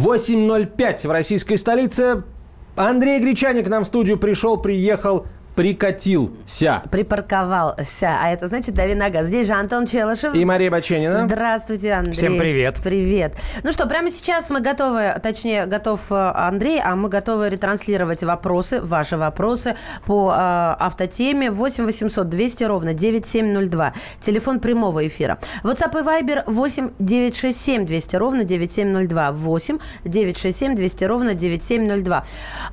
[0.00, 2.24] 8.05 в российской столице.
[2.74, 5.26] Андрей Гречаник к нам в студию пришел, приехал
[5.60, 6.82] прикатился.
[6.90, 8.16] Припарковался.
[8.18, 9.26] А это значит дави на газ.
[9.26, 10.34] Здесь же Антон Челышев.
[10.34, 11.26] И Мария Баченина.
[11.26, 12.14] Здравствуйте, Андрей.
[12.14, 12.80] Всем привет.
[12.82, 13.34] Привет.
[13.62, 18.80] Ну что, прямо сейчас мы готовы, точнее, готов э, Андрей, а мы готовы ретранслировать вопросы,
[18.80, 23.92] ваши вопросы по э, автотеме 8 800 200 ровно 9702.
[24.22, 25.40] Телефон прямого эфира.
[25.62, 29.32] WhatsApp и Viber 8 967 200 ровно 9702.
[29.32, 32.24] 8 967 200 ровно 9702.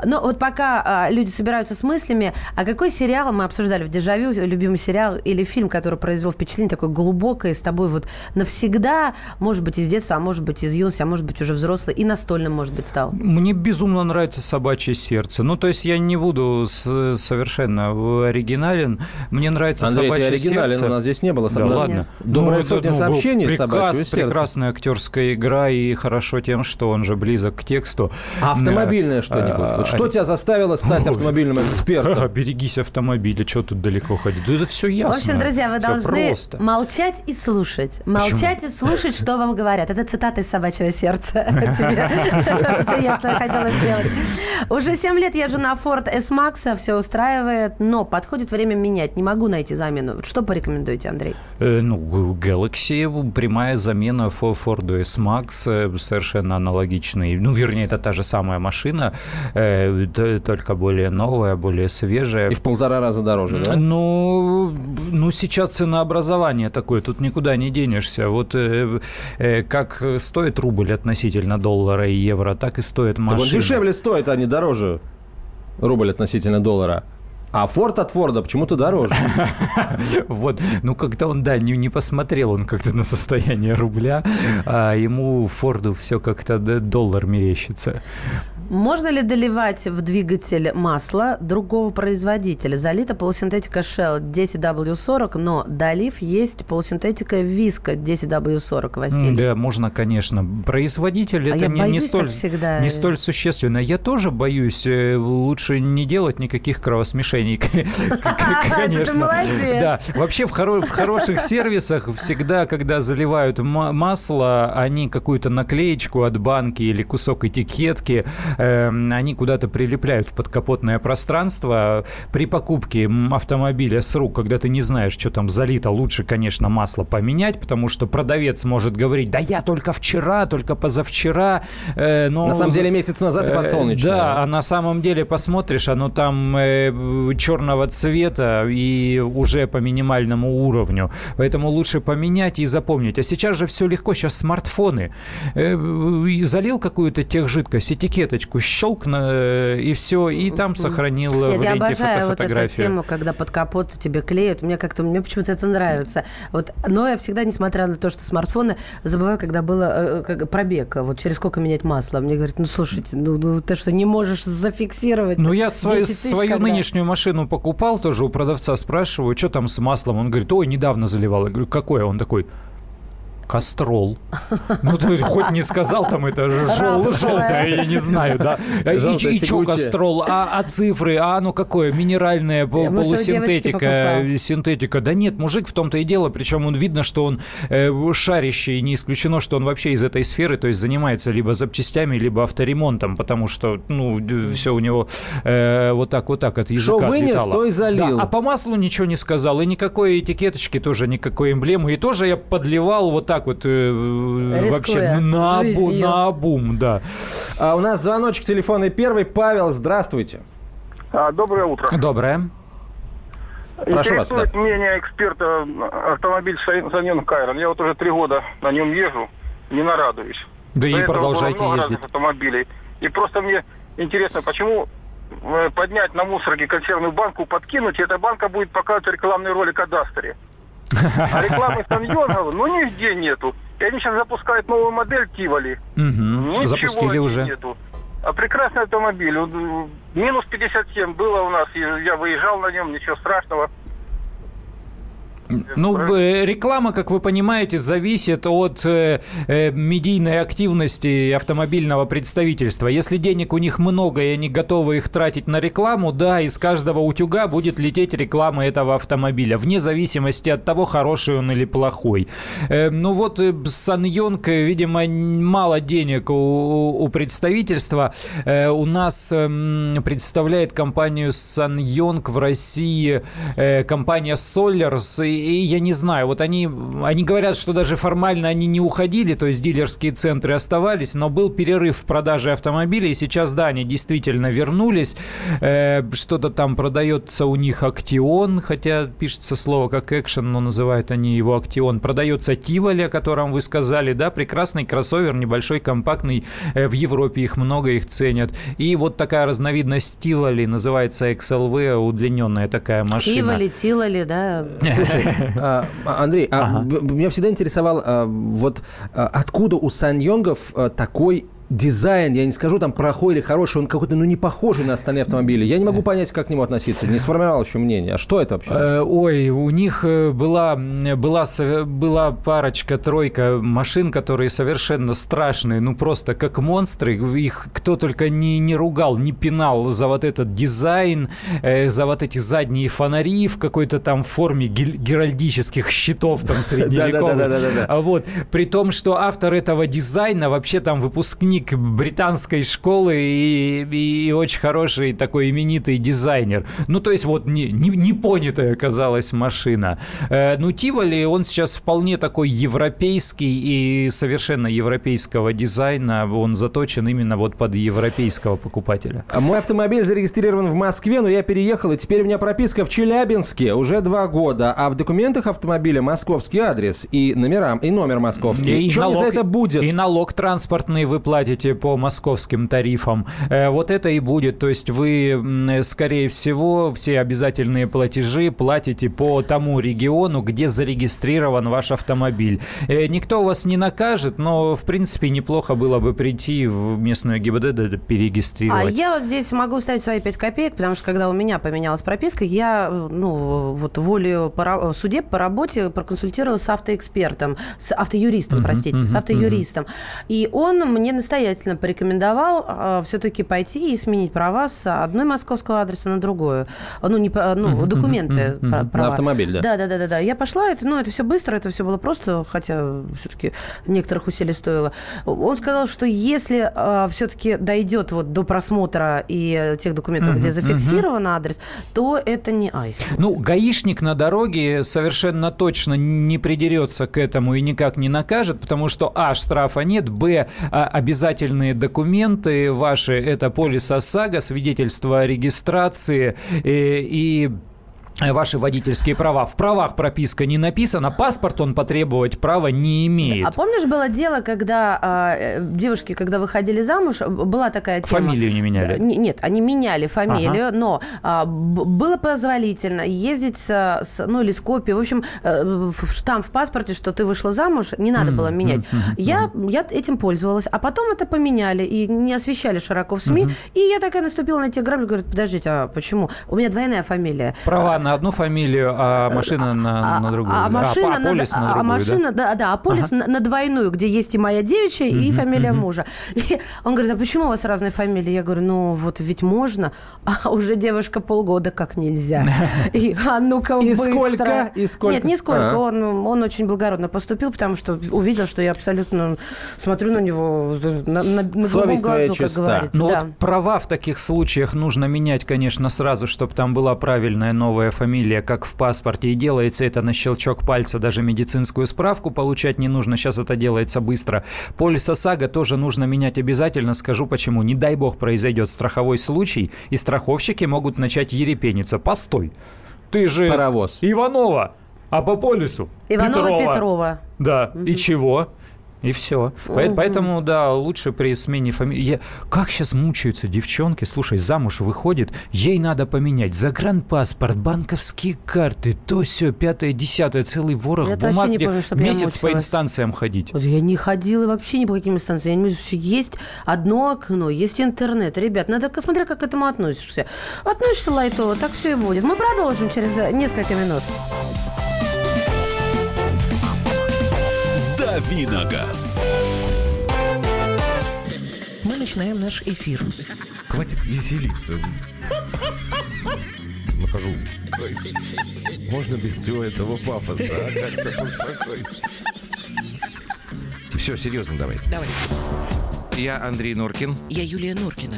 [0.06, 3.90] Но вот пока э, люди собираются с мыслями, а как какой сериал мы обсуждали в
[3.90, 9.64] «Дежавю», любимый сериал или фильм, который произвел впечатление такое глубокое с тобой вот навсегда, может
[9.64, 12.54] быть, из детства, а может быть, из юности, а может быть, уже взрослый, и настольным,
[12.54, 13.14] может быть, стал?
[13.14, 15.42] Мне безумно нравится «Собачье сердце».
[15.42, 19.02] Ну, то есть я не буду совершенно оригинален.
[19.32, 20.86] Мне нравится Андрей, «Собачье ты оригинален, сердце».
[20.86, 21.50] у нас здесь не было.
[21.50, 22.06] Да, ладно.
[22.20, 24.26] Добрая ну, сотня ну, сообщений приказ, «Собачьего сердца».
[24.28, 28.12] Прекрасная актерская игра и хорошо тем, что он же близок к тексту.
[28.40, 29.68] А автомобильное что-нибудь?
[29.68, 32.14] А, вот что тебя заставило стать автомобильным экспертом?
[32.58, 34.50] Берегись автомобиля, что тут далеко ходить?
[34.50, 35.14] Это все ясно.
[35.14, 36.58] В общем, друзья, вы должны просто.
[36.58, 38.02] молчать и слушать.
[38.08, 38.68] Молчать Почему?
[38.68, 39.92] и слушать, что вам говорят.
[39.92, 41.44] Это цитата из «Собачьего сердца».
[41.78, 44.08] Тебе приятно хотелось сделать.
[44.72, 49.18] Уже 7 лет езжу на Ford S-Max, все устраивает, но подходит время менять.
[49.18, 50.24] Не могу найти замену.
[50.24, 51.36] Что порекомендуете, Андрей?
[51.60, 57.36] Э, ну, Galaxy, прямая замена Ford S-Max, э, совершенно аналогичный.
[57.38, 59.14] Ну, вернее, это та же самая машина,
[59.54, 60.08] э,
[60.44, 62.47] только более новая, более свежая.
[62.52, 63.76] И в полтора раза дороже, да?
[63.76, 64.74] Ну,
[65.12, 68.30] ну сейчас ценообразование такое, тут никуда не денешься.
[68.30, 69.00] Вот э,
[69.38, 73.40] э, как стоит рубль относительно доллара и евро, так и стоит машина.
[73.40, 75.00] Так он дешевле стоит, а не дороже
[75.80, 77.04] рубль относительно доллара.
[77.52, 79.16] А Форд от Форда почему-то дороже.
[80.28, 84.24] Вот, ну как-то он, да, не, не посмотрел он как-то на состояние рубля,
[84.66, 88.02] а ему Форду все как-то доллар мерещится.
[88.70, 92.76] Можно ли доливать в двигатель масло другого производителя?
[92.76, 99.36] Залита полусинтетика Shell 10W40, но долив есть полусинтетика Виска 10W40, Василий.
[99.36, 100.46] Да, можно, конечно.
[100.66, 102.80] Производитель а это не, не, столь, всегда.
[102.80, 103.78] не столь существенно.
[103.78, 104.86] Я тоже боюсь.
[104.86, 107.58] Э, лучше не делать никаких кровосмешений.
[108.70, 109.32] Конечно.
[109.80, 110.00] Да.
[110.16, 117.46] Вообще в хороших сервисах всегда, когда заливают масло, они какую-то наклеечку от банки или кусок
[117.46, 118.26] этикетки
[118.58, 122.06] они куда-то прилепляют в подкапотное пространство.
[122.32, 127.04] При покупке автомобиля с рук, когда ты не знаешь, что там залито, лучше, конечно, масло
[127.04, 131.64] поменять, потому что продавец может говорить, да я только вчера, только позавчера.
[131.96, 132.48] Э, но...
[132.48, 134.12] На самом деле месяц назад и подсолнечное.
[134.12, 136.92] Э, да, а на самом деле посмотришь, оно там э,
[137.38, 141.12] черного цвета и уже по минимальному уровню.
[141.38, 143.20] Поэтому лучше поменять и запомнить.
[143.20, 145.14] А сейчас же все легко, сейчас смартфоны.
[145.54, 152.28] Залил какую-то техжидкость, этикеточку, кнопочку щелк и все, и там сохранил Нет, в я обожаю
[152.30, 154.62] вот эту тему, когда под капот тебе клеют.
[154.62, 156.24] Мне как-то, мне почему-то это нравится.
[156.52, 160.96] Вот, но я всегда, несмотря на то, что смартфоны, забываю, когда было э, как, пробег,
[160.96, 162.20] вот через сколько менять масло.
[162.20, 165.38] Мне говорят, ну, слушайте, ну, ну ты что, не можешь зафиксировать?
[165.38, 166.68] Ну, я свою, свою когда...
[166.68, 170.18] нынешнюю машину покупал тоже у продавца, спрашиваю, что там с маслом?
[170.18, 171.46] Он говорит, ой, недавно заливал.
[171.46, 172.04] Я говорю, какое?
[172.06, 172.48] Он такой,
[173.48, 174.18] Кастрол.
[174.84, 178.58] Ну, ты хоть не сказал там это жел, желтое, я не знаю, да.
[178.86, 180.24] И, и что кастрол?
[180.28, 181.18] А, а цифры?
[181.18, 181.92] А ну какое?
[181.92, 185.02] Минеральная полусинтетика, синтетика.
[185.02, 186.30] Да нет, мужик в том-то и дело.
[186.30, 188.82] Причем он видно, что он э, шарящий.
[188.82, 193.16] Не исключено, что он вообще из этой сферы, то есть занимается либо запчастями, либо авторемонтом,
[193.16, 194.22] потому что, ну,
[194.54, 195.08] все у него
[195.44, 198.18] э, вот так, вот так от языка Что вынес, то и залил.
[198.18, 199.62] Да, а по маслу ничего не сказал.
[199.62, 201.94] И никакой этикеточки тоже, никакой эмблемы.
[201.94, 207.02] И тоже я подливал вот так так вот э, вообще на, обу, на обум, да.
[207.60, 209.26] А у нас звоночек телефонный первый.
[209.26, 210.42] Павел, здравствуйте.
[211.12, 211.96] А, доброе утро.
[211.98, 212.50] Доброе.
[213.86, 214.46] Прошу вас, да.
[214.56, 215.68] мнение эксперта
[216.14, 217.60] автомобиль Саньон Кайрон.
[217.60, 219.30] Я вот уже три года на нем езжу,
[219.70, 220.44] не нарадуюсь.
[220.74, 222.04] Да и продолжайте много ездить.
[222.04, 222.68] автомобилей.
[223.02, 223.64] И просто мне
[223.98, 224.88] интересно, почему
[225.44, 229.86] э, поднять на мусорке консервную банку, подкинуть, и эта банка будет показывать рекламный ролик о
[229.86, 230.36] Дастере.
[230.94, 233.56] А рекламы Саньонова, ну, нигде нету.
[233.80, 235.80] И они сейчас запускают новую модель Тиволи.
[235.96, 236.66] Угу.
[236.66, 237.44] Запустили уже.
[237.44, 237.78] Нету.
[238.24, 239.38] А прекрасный автомобиль.
[240.16, 241.68] Минус 57 было у нас.
[241.76, 243.70] Я выезжал на нем, ничего страшного.
[245.76, 245.96] Ну,
[246.46, 252.88] реклама, как вы понимаете, зависит от э, э, медийной активности автомобильного представительства.
[252.88, 257.00] Если денег у них много, и они готовы их тратить на рекламу, да, из каждого
[257.00, 262.28] утюга будет лететь реклама этого автомобиля, вне зависимости от того, хороший он или плохой.
[262.70, 268.14] Э, ну вот, э, Сан Йонг, видимо, мало денег у, у представительства.
[268.46, 269.48] Э, у нас э,
[270.04, 273.22] представляет компанию Сан Йонг в России
[273.56, 276.70] э, компания Solars, и я не знаю, вот они,
[277.04, 281.50] они говорят, что даже формально они не уходили, то есть дилерские центры оставались, но был
[281.50, 285.16] перерыв в продаже автомобилей, и сейчас, да, они действительно вернулись.
[285.62, 291.36] Э, что-то там продается у них Актион, хотя пишется слово как экшен, но называют они
[291.36, 292.00] его Актион.
[292.00, 296.44] Продается Тиволи, о котором вы сказали, да, прекрасный кроссовер, небольшой, компактный,
[296.74, 298.52] э, в Европе их много, их ценят.
[298.78, 303.36] И вот такая разновидность Тиволи называется XLV, удлиненная такая машина.
[303.42, 304.66] Тиволи, Тилоли, да.
[304.96, 305.27] Слушай,
[305.60, 308.82] А, Андрей, а меня всегда интересовал, а, вот
[309.14, 314.16] откуда у Сан Йонгов такой дизайн, я не скажу там плохой или хороший, он какой-то,
[314.16, 315.66] ну, не похожий на остальные автомобили.
[315.66, 317.08] Я не могу понять, как к нему относиться.
[317.08, 318.14] Не сформировал еще мнение.
[318.14, 318.72] А что это вообще?
[318.74, 321.46] Э, ой, у них э, была, была,
[321.86, 327.16] была парочка, тройка машин, которые совершенно страшные, ну, просто как монстры.
[327.38, 331.30] Их кто только не, не ругал, не пинал за вот этот дизайн,
[331.62, 337.86] э, за вот эти задние фонари в какой-то там форме геральдических щитов там средневековых.
[337.88, 344.28] А вот, при том, что автор этого дизайна вообще там выпускник выпускник британской школы и,
[344.28, 346.66] и очень хороший такой именитый дизайнер.
[346.88, 350.00] Ну, то есть вот не, не, не понятая оказалась машина.
[350.30, 356.32] Э, ну, Тиволи, он сейчас вполне такой европейский и совершенно европейского дизайна.
[356.32, 359.26] Он заточен именно вот под европейского покупателя.
[359.30, 362.90] А мой автомобиль зарегистрирован в Москве, но я переехал, и теперь у меня прописка в
[362.90, 368.88] Челябинске уже два года, а в документах автомобиля московский адрес и номера, и номер московский.
[368.88, 369.84] И Что налог, за это будет?
[369.84, 374.60] И налог транспортный вы платите по московским тарифам, э, вот это и будет.
[374.60, 381.92] То есть вы, скорее всего, все обязательные платежи платите по тому региону, где зарегистрирован ваш
[381.92, 382.60] автомобиль.
[382.90, 388.06] Э, никто вас не накажет, но, в принципе, неплохо было бы прийти в местную ГИБДД
[388.06, 388.88] перерегистрировать.
[388.88, 392.02] А я вот здесь могу ставить свои 5 копеек, потому что когда у меня поменялась
[392.02, 398.98] прописка, я, ну, вот волю по, судеб по работе проконсультировалась с автоэкспертом, с автоюристом, простите,
[398.98, 399.86] с автоюристом.
[400.28, 405.82] И он мне настоял настоятельно порекомендовал э, все-таки пойти и сменить права с одной московского
[405.82, 406.68] адреса на другую.
[407.02, 408.58] Ну, не, ну документы.
[408.60, 408.90] Права.
[408.94, 409.62] На автомобиль, да?
[409.62, 410.18] Да, да, да, да, да.
[410.18, 413.54] Я пошла, это, ну, это все быстро, это все было просто, хотя все-таки
[413.86, 414.94] некоторых усилий стоило.
[415.26, 421.28] Он сказал, что если э, все-таки дойдет вот до просмотра и тех документов, где зафиксирован
[421.28, 421.60] адрес,
[421.94, 423.00] то это не айс.
[423.18, 428.90] Ну, гаишник на дороге совершенно точно не придерется к этому и никак не накажет, потому
[428.90, 435.28] что, а, штрафа нет, б, а, обязательно обязательные документы ваши– это полис ОСАГО, свидетельство о
[435.28, 437.52] регистрации э, и
[438.20, 439.46] ваши водительские права.
[439.46, 443.46] В правах прописка не написана, паспорт он потребовать права не имеет.
[443.46, 448.22] А помнишь, было дело, когда э, девушки, когда выходили замуж, была такая тема...
[448.22, 448.96] Фамилию не меняли?
[448.96, 450.78] Э, нет, они меняли фамилию, ага.
[450.78, 453.70] но э, было позволительно ездить с,
[454.04, 457.94] с, ну или с копией, в общем, э, штамп в паспорте, что ты вышла замуж,
[457.98, 458.82] не надо было менять.
[459.18, 463.80] Я, я этим пользовалась, а потом это поменяли и не освещали широко в СМИ, и
[463.80, 466.30] я такая наступила на те грабли, говорю, подождите, а почему?
[466.48, 467.56] У меня двойная фамилия.
[467.66, 470.56] Права на одну фамилию, а машина на, а, на другую.
[470.56, 472.46] А, машина, а, а полис на, на другую, а машина, да?
[472.50, 473.16] да, да, а полис ага.
[473.16, 476.06] на, на двойную, где есть и моя девичья, и фамилия мужа.
[476.36, 478.32] И он говорит, а почему у вас разные фамилии?
[478.32, 479.92] Я говорю, ну вот ведь можно,
[480.26, 482.46] а уже девушка полгода как нельзя.
[482.94, 484.14] И, а ну-ка и быстро.
[484.14, 484.72] Сколько?
[484.76, 485.16] И сколько?
[485.16, 485.72] Нет, нисколько.
[485.72, 485.78] А.
[485.78, 489.38] Он, он очень благородно поступил, потому что увидел, что я абсолютно
[489.78, 492.98] смотрю на него на, на, на Совесть глазу, как говорится.
[492.98, 493.20] Ну да.
[493.20, 498.42] вот права в таких случаях нужно менять, конечно, сразу, чтобы там была правильная новая фамилия
[498.42, 503.18] как в паспорте, и делается это на щелчок пальца, даже медицинскую справку получать не нужно,
[503.18, 504.44] сейчас это делается быстро.
[504.78, 507.64] Полис ОСАГО тоже нужно менять обязательно, скажу почему.
[507.64, 512.00] Не дай бог произойдет страховой случай, и страховщики могут начать ерепениться.
[512.00, 512.52] Постой,
[513.12, 514.00] ты же Паровоз.
[514.02, 514.76] Иванова,
[515.10, 516.74] а по полису Иванова Петрова.
[516.74, 517.20] Петрова.
[517.40, 517.84] Да, угу.
[517.84, 518.50] и чего?
[519.02, 519.54] И все.
[519.68, 519.96] Угу.
[519.96, 522.20] Поэтому, да, лучше при смене фамилии.
[522.50, 524.06] Как сейчас мучаются девчонки?
[524.06, 531.10] Слушай, замуж выходит, ей надо поменять загранпаспорт, банковские карты, то все, пятое, десятое, целый ворох
[531.10, 531.50] я бумаг.
[531.50, 533.54] Не помню, месяц по инстанциям ходить.
[533.54, 535.64] Вот я не ходила вообще ни по каким инстанциям.
[535.64, 536.34] Я не есть
[536.66, 538.38] одно окно, есть интернет.
[538.38, 540.26] Ребят, надо смотря как к этому относишься.
[540.64, 542.24] Относишься лайтово, так все и будет.
[542.24, 544.04] Мы продолжим через несколько минут.
[548.18, 549.22] Давиногаз.
[551.84, 553.06] Мы начинаем наш эфир.
[553.68, 554.80] Хватит веселиться.
[557.00, 557.32] Нахожу.
[558.90, 560.72] Можно без всего этого пафоса, а?
[560.72, 561.86] Как-то поспокойнее.
[563.96, 564.80] Все, серьезно давай.
[564.90, 565.08] Давай.
[566.18, 567.16] Я Андрей Норкин.
[567.30, 568.18] Я Юлия Норкина.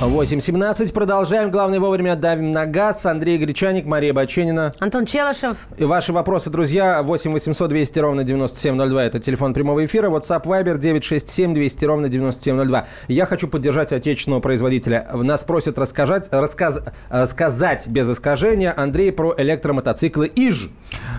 [0.00, 0.92] 8.17.
[0.92, 1.50] Продолжаем.
[1.50, 3.04] Главное вовремя давим на газ.
[3.04, 4.72] Андрей Гречаник, Мария Баченина.
[4.78, 5.66] Антон Челышев.
[5.76, 7.02] И ваши вопросы, друзья.
[7.02, 9.04] 8 800 200 ровно 9702.
[9.04, 10.08] Это телефон прямого эфира.
[10.08, 12.86] WhatsApp Viber 967 200 ровно 9702.
[13.08, 15.08] Я хочу поддержать отечественного производителя.
[15.12, 20.70] Нас просят рассказать, рассказ, рассказать без искажения, Андрей, про электромотоциклы ИЖ.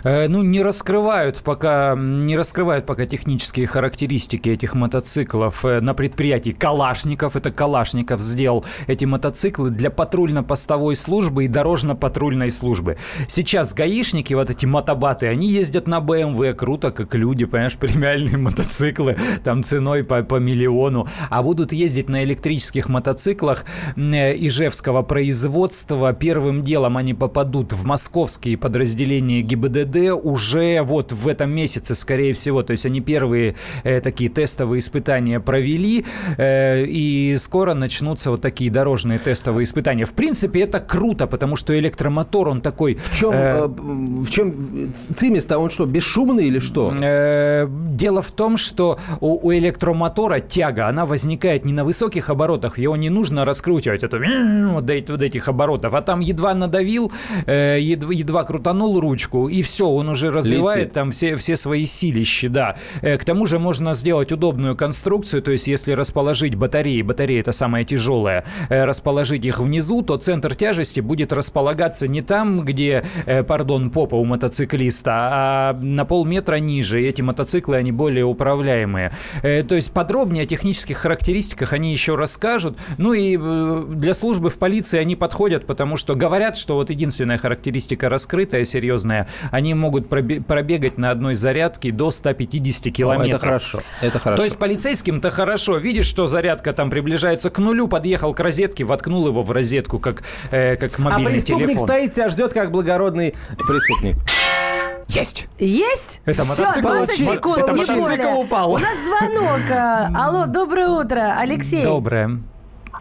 [0.06, 5.66] Э, ну, не раскрывают пока, не раскрывают пока технические характеристики этих мотоциклов.
[5.66, 12.98] Э, на предприятии Калашников, это Калашников сделал эти мотоциклы для патрульно-постовой службы и дорожно-патрульной службы.
[13.28, 19.18] Сейчас гаишники, вот эти мотобаты, они ездят на BMW, круто, как люди, понимаешь, премиальные мотоциклы,
[19.44, 26.14] там ценой по, по миллиону, а будут ездить на электрических мотоциклах э, ижевского производства.
[26.14, 32.64] Первым делом они попадут в московские подразделения ГИБДД уже вот в этом месяце, скорее всего.
[32.64, 36.06] То есть они первые э, такие тестовые испытания провели,
[36.38, 40.04] э, и скоро начнутся вот такие такие дорожные тестовые испытания.
[40.04, 42.96] В принципе, это круто, потому что электромотор, он такой...
[42.96, 44.54] В чем, э, в чем
[44.94, 45.58] цимис-то?
[45.60, 46.94] Он что, бесшумный или что?
[47.02, 52.78] Э, дело в том, что у, у электромотора тяга, она возникает не на высоких оборотах,
[52.78, 54.18] его не нужно раскручивать, это
[54.74, 57.14] вот до, этих оборотов, а там едва надавил,
[57.46, 60.94] э, едва, едва крутанул ручку, и все, он уже развивает Летит.
[60.94, 62.76] там все, все свои силищи, да.
[63.02, 67.54] Э, к тому же можно сделать удобную конструкцию, то есть если расположить батареи, батарея это
[67.54, 73.44] самая тяжелая, Э, расположить их внизу, то центр тяжести будет располагаться не там, где, э,
[73.44, 77.02] пардон, попа у мотоциклиста, а на полметра ниже.
[77.02, 79.12] И эти мотоциклы, они более управляемые.
[79.42, 82.78] Э, то есть подробнее о технических характеристиках они еще расскажут.
[82.98, 83.38] Ну и
[83.96, 89.28] для службы в полиции они подходят, потому что говорят, что вот единственная характеристика раскрытая, серьезная,
[89.52, 93.34] они могут пробегать на одной зарядке до 150 километров.
[93.34, 93.82] О, это хорошо.
[94.02, 94.38] Это хорошо.
[94.38, 95.78] То есть полицейским-то хорошо.
[95.78, 100.24] Видишь, что зарядка там приближается к нулю, подъехал к розетке, воткнул его в розетку, как,
[100.52, 101.88] э, как а мобильный а преступник телефон.
[101.88, 103.36] стоит, тебя ждет, как благородный
[103.68, 104.16] преступник.
[105.10, 105.50] Есть!
[105.58, 106.22] Есть?
[106.26, 108.72] Это Все, мотоцикл, 20 секунд, это мотоцикл упал.
[108.72, 109.60] У нас звонок.
[110.16, 111.84] Алло, доброе утро, Алексей.
[111.84, 112.40] Доброе.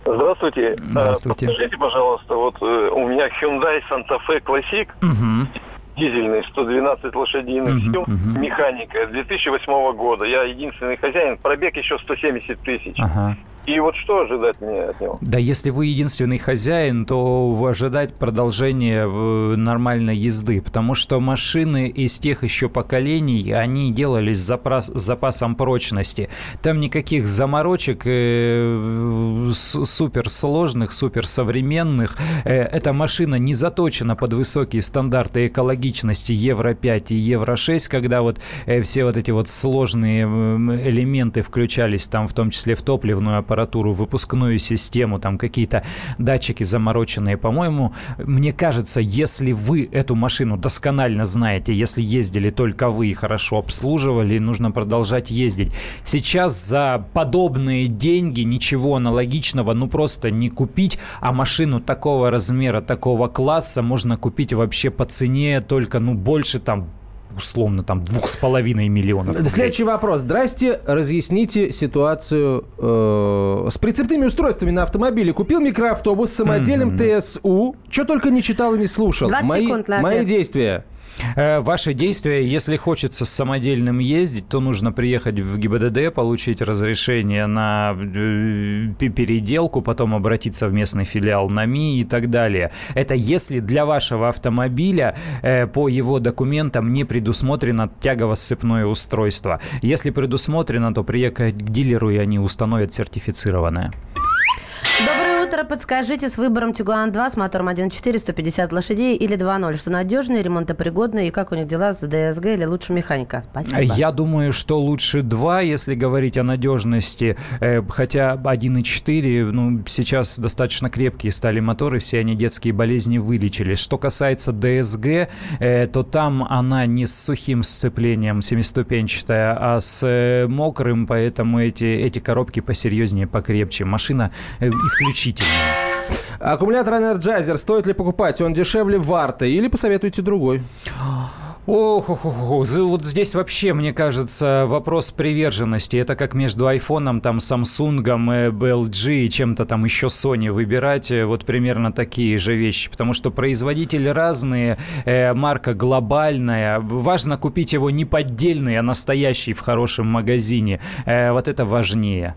[0.05, 0.75] Здравствуйте.
[0.77, 1.47] Здравствуйте.
[1.47, 5.49] Подскажите, пожалуйста, вот э, у меня Hyundai Santa Fe Classic, угу.
[5.97, 8.39] дизельный, 112 лошадиных угу, сил, угу.
[8.39, 10.25] механика, 2008 года.
[10.25, 12.97] Я единственный хозяин, пробег еще 170 тысяч.
[12.99, 13.37] Ага.
[13.69, 15.19] И вот что ожидать мне от него?
[15.21, 22.19] Да, если вы единственный хозяин, то ожидать продолжения э, нормальной езды, потому что машины из
[22.19, 26.31] тех еще поколений, они делались с, запас, с запасом прочности.
[26.63, 32.17] Там никаких заморочек э, суперсложных, суперсовременных.
[32.47, 38.81] Э, эта машина не заточена под высокие стандарты экологичности Евро-5 и Евро-6, когда вот э,
[38.81, 43.93] все вот эти вот сложные элементы включались там, в том числе в топливную аппаратуру, аппаратуру,
[43.93, 45.83] выпускную систему, там какие-то
[46.19, 47.37] датчики замороченные.
[47.37, 53.59] По-моему, мне кажется, если вы эту машину досконально знаете, если ездили только вы и хорошо
[53.59, 55.73] обслуживали, нужно продолжать ездить.
[56.05, 63.29] Сейчас за подобные деньги ничего аналогичного ну просто не купить, а машину такого размера, такого
[63.29, 66.89] класса можно купить вообще по цене только ну больше там
[67.39, 69.37] условно там двух с половиной миллионов.
[69.37, 69.51] Рублей.
[69.51, 70.21] Следующий вопрос.
[70.21, 75.33] Здрасте, разъясните ситуацию э, с прицепными устройствами на автомобиле.
[75.33, 77.21] Купил микроавтобус с самодельным mm-hmm.
[77.21, 77.77] ТСУ.
[77.89, 79.31] Что только не читал и не слушал.
[79.31, 80.85] Мои, секунд, мои действия.
[81.37, 87.47] Э, ваши действия, если хочется с самодельным ездить, то нужно приехать в ГИБДД, получить разрешение
[87.47, 92.73] на э, переделку, потом обратиться в местный филиал НАМИ и так далее.
[92.95, 99.61] Это если для вашего автомобиля э, по его документам не предусмотрено тягово-сцепное устройство.
[99.83, 103.93] Если предусмотрено, то приехать к дилеру, и они установят сертифицированное.
[105.49, 105.65] Утро.
[105.65, 111.29] Подскажите, с выбором Тигуан 2 с мотором 1.4, 150 лошадей или 2.0, что надежные, ремонтопригодные,
[111.29, 113.43] и как у них дела с ДСГ или лучше механика?
[113.43, 113.81] Спасибо.
[113.95, 120.91] Я думаю, что лучше 2, если говорить о надежности, э, хотя 1.4, ну, сейчас достаточно
[120.91, 123.79] крепкие стали моторы, все они детские болезни вылечились.
[123.79, 130.47] Что касается ДСГ, э, то там она не с сухим сцеплением семиступенчатая, а с э,
[130.47, 133.87] мокрым, поэтому эти, эти коробки посерьезнее, покрепче.
[133.87, 134.31] Машина
[135.39, 135.79] исключительная.
[136.41, 138.41] Аккумулятор Energizer стоит ли покупать?
[138.41, 140.63] Он дешевле варты или посоветуйте другой?
[141.71, 145.99] Ох, ох, ох, вот здесь вообще, мне кажется, вопрос приверженности.
[145.99, 151.11] Это как между айфоном, там, Samsung, LG и чем-то там еще Sony выбирать.
[151.11, 152.89] Э, вот примерно такие же вещи.
[152.89, 156.81] Потому что производители разные, э, марка глобальная.
[156.81, 160.81] Важно купить его не поддельный, а настоящий в хорошем магазине.
[161.05, 162.35] Э, вот это важнее.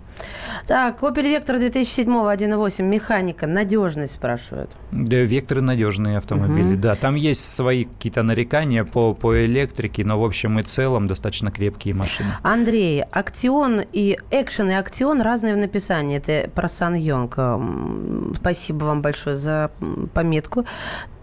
[0.68, 4.70] Так, Opel Vectra 2007 1.8, механика, надежность спрашивают.
[4.92, 6.82] Да, Векторы надежные автомобили, угу.
[6.82, 6.94] да.
[6.94, 11.94] Там есть свои какие-то нарекания по по электрике, но в общем и целом достаточно крепкие
[11.94, 12.30] машины.
[12.44, 16.18] Андрей, Актион и Экшен и Актион разные в написании.
[16.18, 17.38] Это про Сан Йонг.
[18.36, 19.72] Спасибо вам большое за
[20.14, 20.66] пометку.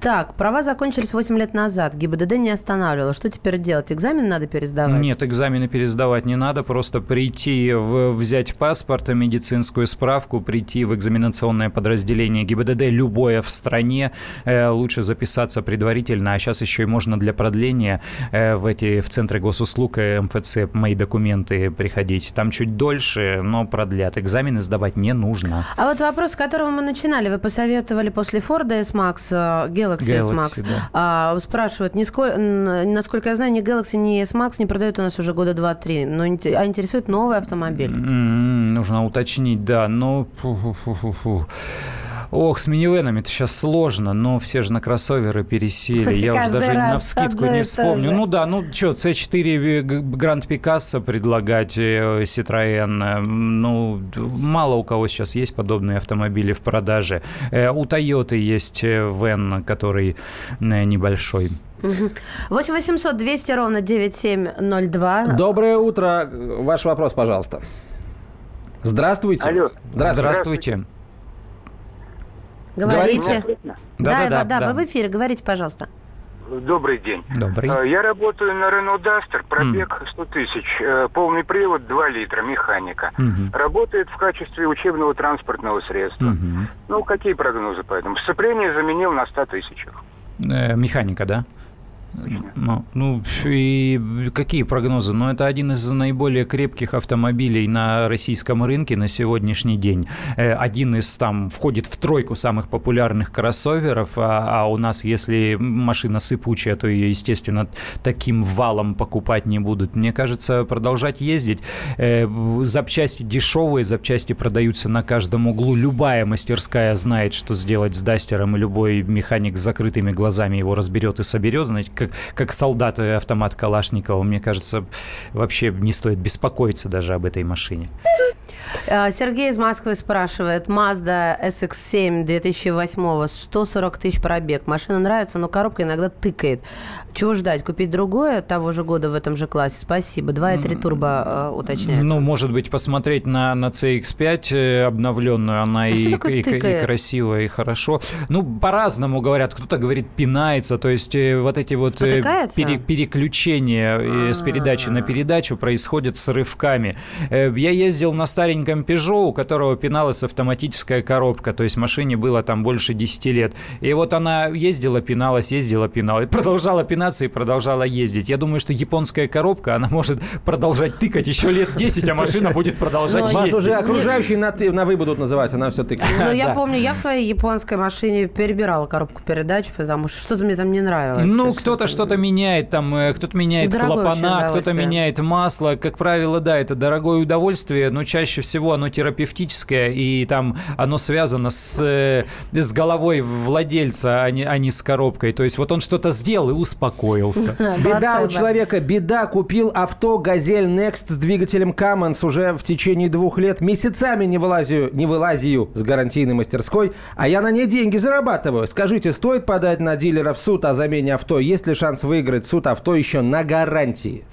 [0.01, 1.97] Так, права закончились 8 лет назад.
[1.97, 3.13] ГИБДД не останавливало.
[3.13, 3.91] Что теперь делать?
[3.91, 5.01] Экзамен надо пересдавать?
[5.01, 6.63] Нет, экзамены пересдавать не надо.
[6.63, 14.13] Просто прийти, в, взять паспорт, медицинскую справку, прийти в экзаменационное подразделение ГИБДД, любое в стране.
[14.45, 16.35] Э, лучше записаться предварительно.
[16.35, 18.01] А сейчас еще и можно для продления
[18.31, 22.33] э, в эти в центры госуслуг э, МФЦ мои документы приходить.
[22.37, 24.17] Там чуть дольше, но продлят.
[24.17, 25.65] Экзамены сдавать не нужно.
[25.77, 27.29] А вот вопрос, с которого мы начинали.
[27.29, 30.63] Вы посоветовали после Форда S-Max Galaxy, Galaxy S-Max.
[30.63, 30.91] Да.
[30.93, 35.33] А, спрашивают, нисколько, насколько я знаю, ни Galaxy, ни S-Max не продают у нас уже
[35.35, 36.07] года 2-3.
[36.07, 37.91] Но а интересует новый автомобиль.
[37.91, 39.89] Mm-hmm, нужно уточнить, да.
[39.89, 40.27] Но...
[40.43, 41.47] Фу-фу-фу-фу.
[42.31, 46.21] Ох, с минивенами это сейчас сложно, но все же на кроссоверы пересели.
[46.21, 48.13] Я уже даже на вскидку не вспомню.
[48.13, 53.03] Ну да, ну что, C4 Grand Picasso предлагать э, Citroën.
[53.03, 57.23] Э, ну, мало у кого сейчас есть подобные автомобили в продаже.
[57.51, 60.17] Э, у Toyota есть Вен, который
[60.61, 61.51] небольшой.
[62.51, 65.27] 8 800 200 ровно 9702.
[65.29, 66.29] Доброе утро.
[66.31, 67.63] Ваш вопрос, пожалуйста.
[68.83, 69.49] Здравствуйте.
[69.49, 69.71] Алло.
[69.93, 70.13] Здравствуйте.
[70.13, 70.85] Здравствуйте.
[72.79, 73.45] Говорите.
[73.65, 75.89] Да, да, да, да, да, вы в эфире, говорите, пожалуйста.
[76.49, 77.23] Добрый день.
[77.37, 77.69] Добрый.
[77.69, 80.11] Э, я работаю на Renault Duster, пробег mm.
[80.13, 83.11] 100 тысяч, э, полный привод 2 литра, механика.
[83.19, 83.53] Mm-hmm.
[83.53, 86.25] Работает в качестве учебного транспортного средства.
[86.25, 86.67] Mm-hmm.
[86.89, 88.17] Ну, какие прогнозы по этому?
[88.17, 90.03] Сцепление заменил на 100 тысячах.
[90.51, 91.45] Э, механика, да?
[92.55, 95.13] Ну, ну, и какие прогнозы?
[95.13, 100.09] Ну, это один из наиболее крепких автомобилей на российском рынке на сегодняшний день.
[100.37, 105.57] Э, один из там входит в тройку самых популярных кроссоверов, а, а у нас, если
[105.59, 107.69] машина сыпучая, то ее, естественно,
[108.03, 109.95] таким валом покупать не будут.
[109.95, 111.61] Мне кажется, продолжать ездить.
[111.97, 112.27] Э,
[112.63, 115.75] запчасти дешевые, запчасти продаются на каждом углу.
[115.75, 121.21] Любая мастерская знает, что сделать с Дастером, и любой механик с закрытыми глазами его разберет
[121.21, 121.69] и соберет.
[121.69, 121.93] Значит,
[122.35, 124.23] как, как солдат автомат Калашникова.
[124.23, 124.85] Мне кажется,
[125.33, 127.89] вообще не стоит беспокоиться даже об этой машине.
[128.89, 130.67] А, Сергей из Москвы спрашивает.
[130.67, 134.67] Mazda SX7 2008, 140 тысяч пробег.
[134.67, 136.63] Машина нравится, но коробка иногда тыкает.
[137.13, 137.65] Чего ждать?
[137.65, 139.77] Купить другое того же года в этом же классе?
[139.81, 140.33] Спасибо.
[140.33, 142.03] 2.3 турбо э, уточняет.
[142.03, 145.63] Ну, может быть, посмотреть на, на CX-5 э, обновленную.
[145.63, 148.01] Она а и, и, и, и красивая, и хорошо.
[148.29, 149.55] Ну, по-разному говорят.
[149.55, 150.79] Кто-то говорит, пинается.
[150.79, 154.35] То есть э, вот эти вот пере, переключения А-а-а.
[154.35, 156.97] с передачи на передачу происходят с рывками.
[157.31, 158.27] Я ездил на
[158.63, 161.53] стареньком Peugeot, у которого пиналась автоматическая коробка.
[161.53, 163.55] То есть машине было там больше 10 лет.
[163.81, 166.29] И вот она ездила, пиналась, ездила, пиналась.
[166.39, 168.29] Продолжала пинаться комбинации продолжала ездить.
[168.29, 172.77] Я думаю, что японская коробка, она может продолжать тыкать еще лет 10, а машина будет
[172.77, 173.55] продолжать ездить.
[173.55, 176.09] уже окружающие на, на вы будут называть, она все тыкает.
[176.29, 180.57] Ну, я помню, я в своей японской машине перебирала коробку передач, потому что что-то мне
[180.57, 181.25] там не нравилось.
[181.27, 185.77] Ну, кто-то что-то меняет, там, э, кто-то меняет клапана, кто-то меняет масло.
[185.77, 191.51] Как правило, да, это дорогое удовольствие, но чаще всего оно терапевтическое, и там оно связано
[191.51, 195.33] с, э, с головой владельца, а не, а не с коробкой.
[195.33, 197.57] То есть вот он что-то сделал и успокоился.
[197.79, 199.27] Беда у человека, беда.
[199.27, 203.61] Купил авто «Газель Next» с двигателем Cummins уже в течение двух лет.
[203.61, 208.67] Месяцами не вылазию, не вылазию с гарантийной мастерской, а я на ней деньги зарабатываю.
[208.67, 211.39] Скажите, стоит подать на дилера в суд о замене авто?
[211.39, 214.25] Есть ли шанс выиграть суд авто еще на гарантии?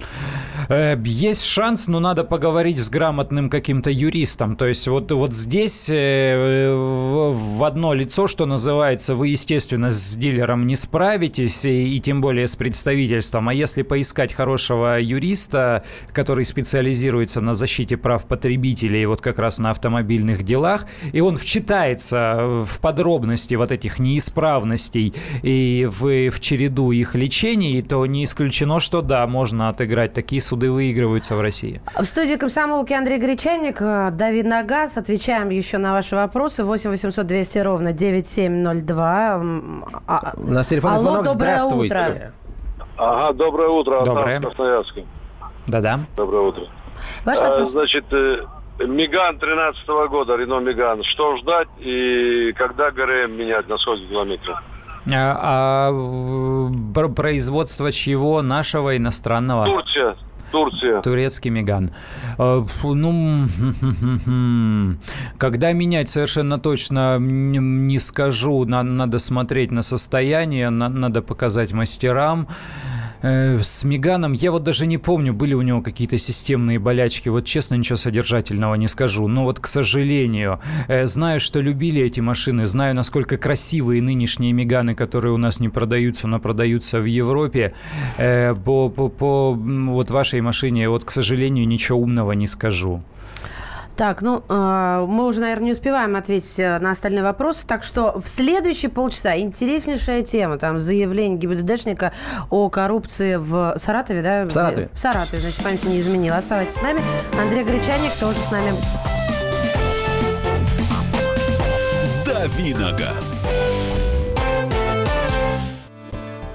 [0.69, 4.04] Э, есть шанс, но надо поговорить с грамотным каким-то юристом.
[4.55, 10.67] То есть вот, вот здесь э, в одно лицо, что называется, вы, естественно, с дилером
[10.67, 13.49] не справитесь, и, и тем более с представительством.
[13.49, 19.71] А если поискать хорошего юриста, который специализируется на защите прав потребителей, вот как раз на
[19.71, 25.13] автомобильных делах, и он вчитается в подробности вот этих неисправностей
[25.43, 30.13] и в, в череду их лечений, то не исключено, что да, можно отыграть.
[30.13, 31.81] Такие суды выигрываются в России.
[31.99, 34.97] В студии комсомолки Андрей Гречаник, э, Давид Нагас.
[34.97, 36.63] Отвечаем еще на ваши вопросы.
[36.63, 39.41] 8 800 200 ровно 9702.
[40.07, 41.23] А, У нас телефонный Алло, звонок.
[41.25, 41.95] Доброе Здравствуйте.
[41.95, 42.33] Утро.
[42.97, 44.05] Ага, доброе утро.
[44.05, 44.39] Доброе.
[44.39, 45.05] Красноярске.
[45.67, 45.99] Да-да.
[46.15, 46.63] Доброе утро.
[47.25, 48.45] Ваш а, значит, э,
[48.79, 51.03] Меган 13 -го года, Рено Меган.
[51.03, 54.59] Что ждать и когда ГРМ менять на сколько километров?
[55.13, 58.41] А, а производство чего?
[58.41, 59.65] Нашего иностранного?
[59.65, 60.15] Турция.
[60.55, 61.01] Турция.
[61.01, 61.91] Турецкий Меган.
[62.37, 63.45] А, ну,
[65.37, 68.63] когда менять совершенно точно не скажу.
[68.63, 72.47] Надо смотреть на состояние, надо показать мастерам.
[73.25, 77.29] Э, с Меганом, я вот даже не помню, были у него какие-то системные болячки.
[77.29, 79.27] Вот честно, ничего содержательного не скажу.
[79.27, 84.93] Но вот, к сожалению, э, знаю, что любили эти машины, знаю, насколько красивые нынешние Меганы,
[84.93, 87.73] которые у нас не продаются, но продаются в Европе.
[88.17, 93.01] Э, по, по, по вот вашей машине, вот, к сожалению, ничего умного не скажу.
[93.97, 98.19] Так, ну, э, мы уже, наверное, не успеваем ответить э, на остальные вопросы, так что
[98.19, 102.11] в следующие полчаса интереснейшая тема, там, заявление ГИБДДшника
[102.49, 104.45] о коррупции в Саратове, да?
[104.45, 104.89] В Саратове.
[104.93, 106.37] В Саратове, значит, память не изменила.
[106.37, 107.01] Оставайтесь с нами.
[107.39, 108.73] Андрей Гречаник тоже с нами.
[112.25, 113.47] Давиногаз.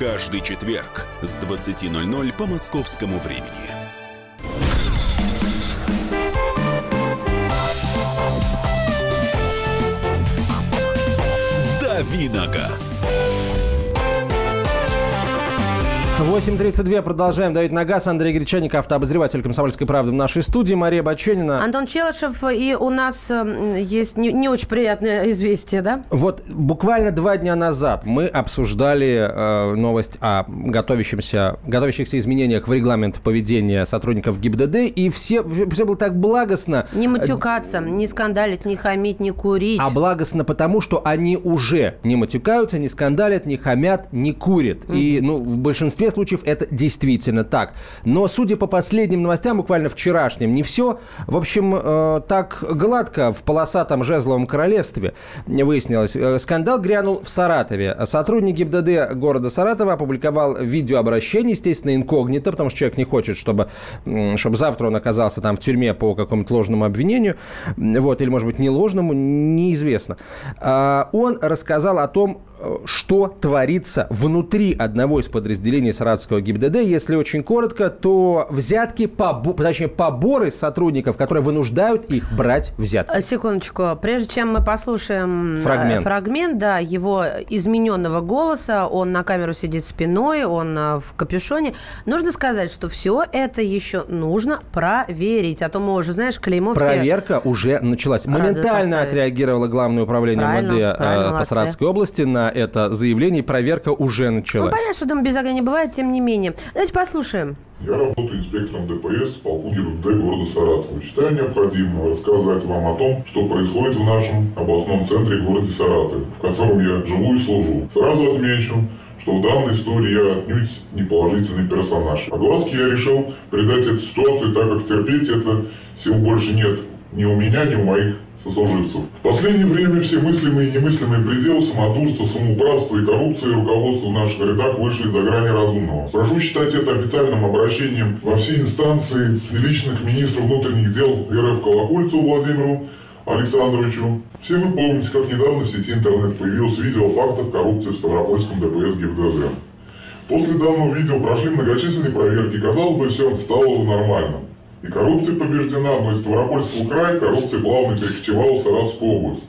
[0.00, 3.68] каждый четверг с 20.00 по московскому времени.
[11.82, 13.04] Давиногаз.
[16.22, 17.00] 8.32.
[17.02, 18.06] Продолжаем давить на газ.
[18.06, 20.74] Андрей Гречаник, автообозреватель «Комсомольской правды» в нашей студии.
[20.74, 21.64] Мария Баченина.
[21.64, 22.44] Антон Челышев.
[22.44, 26.02] И у нас эм, есть не, не очень приятное известие, да?
[26.10, 33.20] Вот буквально два дня назад мы обсуждали э, новость о готовящемся, готовящихся изменениях в регламент
[33.20, 34.76] поведения сотрудников ГИБДД.
[34.94, 36.86] И все, все было так благостно.
[36.92, 39.80] Не матюкаться, не скандалить, не хамить, не курить.
[39.82, 44.84] А благостно потому, что они уже не матюкаются, не скандалят, не хамят, не курят.
[44.84, 44.98] Mm.
[44.98, 47.74] И ну, в большинстве случаев это действительно так.
[48.04, 53.42] Но, судя по последним новостям, буквально вчерашним, не все, в общем, э, так гладко в
[53.42, 55.14] полосатом жезловом королевстве
[55.46, 56.16] выяснилось.
[56.16, 57.96] Э, скандал грянул в Саратове.
[58.04, 63.68] Сотрудник ГИБДД города Саратова опубликовал видеообращение, естественно, инкогнито, потому что человек не хочет, чтобы,
[64.36, 67.36] чтобы завтра он оказался там в тюрьме по какому-то ложному обвинению,
[67.76, 70.16] вот, или, может быть, не ложному, неизвестно.
[70.58, 72.42] А, он рассказал о том,
[72.84, 76.76] что творится внутри одного из подразделений Саратовского ГИБДД.
[76.76, 83.16] Если очень коротко, то взятки, побо, точнее, поборы сотрудников, которые вынуждают их брать взятки.
[83.16, 83.98] Э, секундочку.
[84.00, 89.84] Прежде чем мы послушаем э, фрагмент, фрагмент да, его измененного голоса, он на камеру сидит
[89.84, 91.74] спиной, он э, в капюшоне,
[92.06, 95.62] нужно сказать, что все это еще нужно проверить.
[95.62, 97.48] А то мы уже, знаешь, клеймо Проверка все...
[97.48, 98.26] уже началась.
[98.26, 103.90] Моментально отреагировало Главное управление правильно, МВД правильно, по Саратовской области на это заявление, и проверка
[103.90, 104.72] уже началась.
[104.72, 106.54] Ну, понятно, что там без огня не бывает, тем не менее.
[106.72, 107.56] Давайте послушаем.
[107.80, 111.02] Я работаю инспектором ДПС полку ГИБДД города Саратова.
[111.02, 116.40] Считаю необходимым рассказать вам о том, что происходит в нашем областном центре города Саратов, в
[116.40, 117.88] котором я живу и служу.
[117.94, 118.74] Сразу отмечу,
[119.22, 122.28] что в данной истории я отнюдь не положительный персонаж.
[122.30, 125.66] Огласки я решил придать этой ситуации, так как терпеть это
[126.02, 126.80] сил больше нет
[127.12, 129.02] ни у меня, ни у моих сослуживцев.
[129.18, 134.40] В последнее время все мыслимые и немыслимые пределы самодурства, самоуправства и коррупции руководства в наших
[134.40, 136.08] рядах вышли за грани разумного.
[136.08, 142.88] Прошу считать это официальным обращением во все инстанции личных министров внутренних дел РФ Колокольцеву Владимиру
[143.26, 144.22] Александровичу.
[144.42, 148.60] Все вы помните, как недавно в сети интернет появилось видео о фактах коррупции в Ставропольском
[148.60, 149.54] ДПС ГИБДД.
[150.28, 154.36] После данного видео прошли многочисленные проверки, казалось бы, все стало нормально.
[154.82, 159.44] И коррупция побеждена, но из Ставропольского края коррупция плавно перекочевала в Саратовскую область.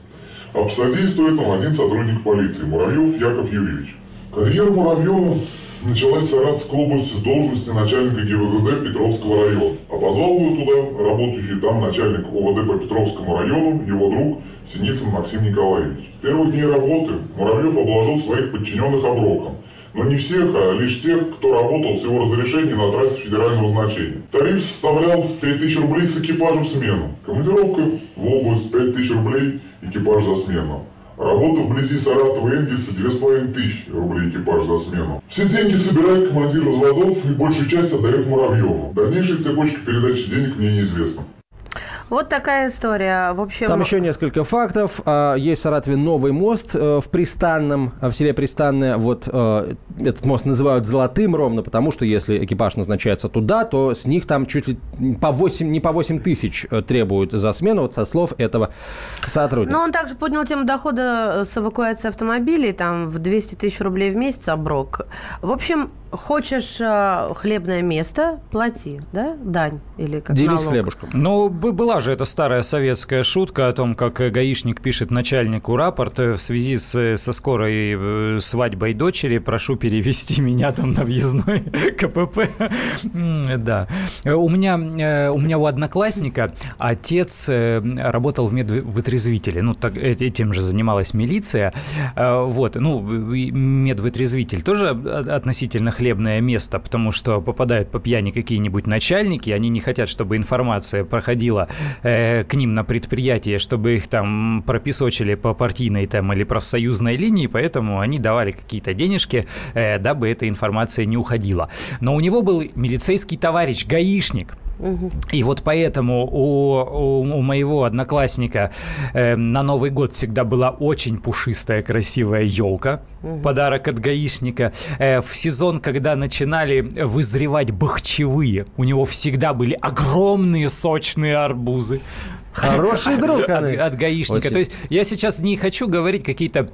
[0.53, 3.95] А посодействует нам один сотрудник полиции, Муравьев Яков Юрьевич.
[4.33, 5.39] Карьера Муравьева
[5.83, 9.77] началась в Саратовской области с должности начальника ГИБДД Петровского района.
[9.89, 14.41] А позвал его туда работающий там начальник ОВД по Петровскому району, его друг
[14.73, 16.09] Синицын Максим Николаевич.
[16.19, 19.55] В первые дни работы Муравьев обложил своих подчиненных оброком.
[19.93, 24.21] Но не всех, а лишь тех, кто работал с его разрешения на трассе федерального значения.
[24.31, 27.15] Тариф составлял 5000 рублей с экипажем в смену.
[27.25, 30.85] Командировка в область 5000 рублей экипаж за смену.
[31.17, 35.21] Работа вблизи Саратова и Энгельса 2500 рублей экипаж за смену.
[35.29, 38.93] Все деньги собирает командир разводов и большую часть отдает Муравьеву.
[38.95, 41.23] Дальнейшая цепочка передачи денег мне неизвестна.
[42.11, 43.31] Вот такая история.
[43.31, 43.67] В общем...
[43.67, 44.99] Там еще несколько фактов.
[45.05, 48.97] А, есть в Саратове новый мост э, в Пристанном, в селе Пристанное.
[48.97, 54.07] Вот э, этот мост называют золотым ровно, потому что если экипаж назначается туда, то с
[54.07, 54.77] них там чуть ли
[55.21, 58.73] по 8, не по 8 тысяч э, требуют за смену, вот со слов этого
[59.25, 59.71] сотрудника.
[59.71, 64.17] Но он также поднял тему дохода с эвакуации автомобилей, там в 200 тысяч рублей в
[64.17, 65.07] месяц оброк.
[65.41, 70.69] В общем, хочешь э, хлебное место, плати, да, дань или как Делись налог.
[70.73, 71.09] хлебушком.
[71.13, 76.39] Ну, была же эта старая советская шутка о том, как гаишник пишет начальнику рапорт в
[76.39, 81.59] связи с, со скорой э, свадьбой дочери, прошу перевести меня там на въездной
[81.97, 82.49] КПП.
[83.57, 83.87] Да.
[84.25, 89.61] У меня, э, у меня у одноклассника отец э, работал в медвытрезвителе.
[89.61, 91.73] Ну, так, этим же занималась милиция.
[92.15, 99.69] Вот, ну, медвытрезвитель тоже относительно хлебное место, потому что попадают по пьяни какие-нибудь начальники, они
[99.69, 101.67] не хотят, чтобы информация проходила
[102.03, 107.47] э, к ним на предприятие, чтобы их там прописочили по партийной там или профсоюзной линии,
[107.47, 111.69] поэтому они давали какие-то денежки, э, дабы эта информация не уходила.
[111.99, 114.55] Но у него был милицейский товарищ, гаишник,
[115.31, 118.71] и вот поэтому у, у, у моего одноклассника
[119.13, 123.01] э, на Новый год всегда была очень пушистая, красивая елка.
[123.23, 123.41] Угу.
[123.41, 124.73] Подарок от гаишника.
[124.99, 132.01] Э, в сезон, когда начинали вызревать бахчевые, у него всегда были огромные сочные арбузы.
[132.53, 134.47] Хороший друг, от, от гаишника.
[134.47, 134.49] Очень.
[134.51, 136.69] То есть я сейчас не хочу говорить какие-то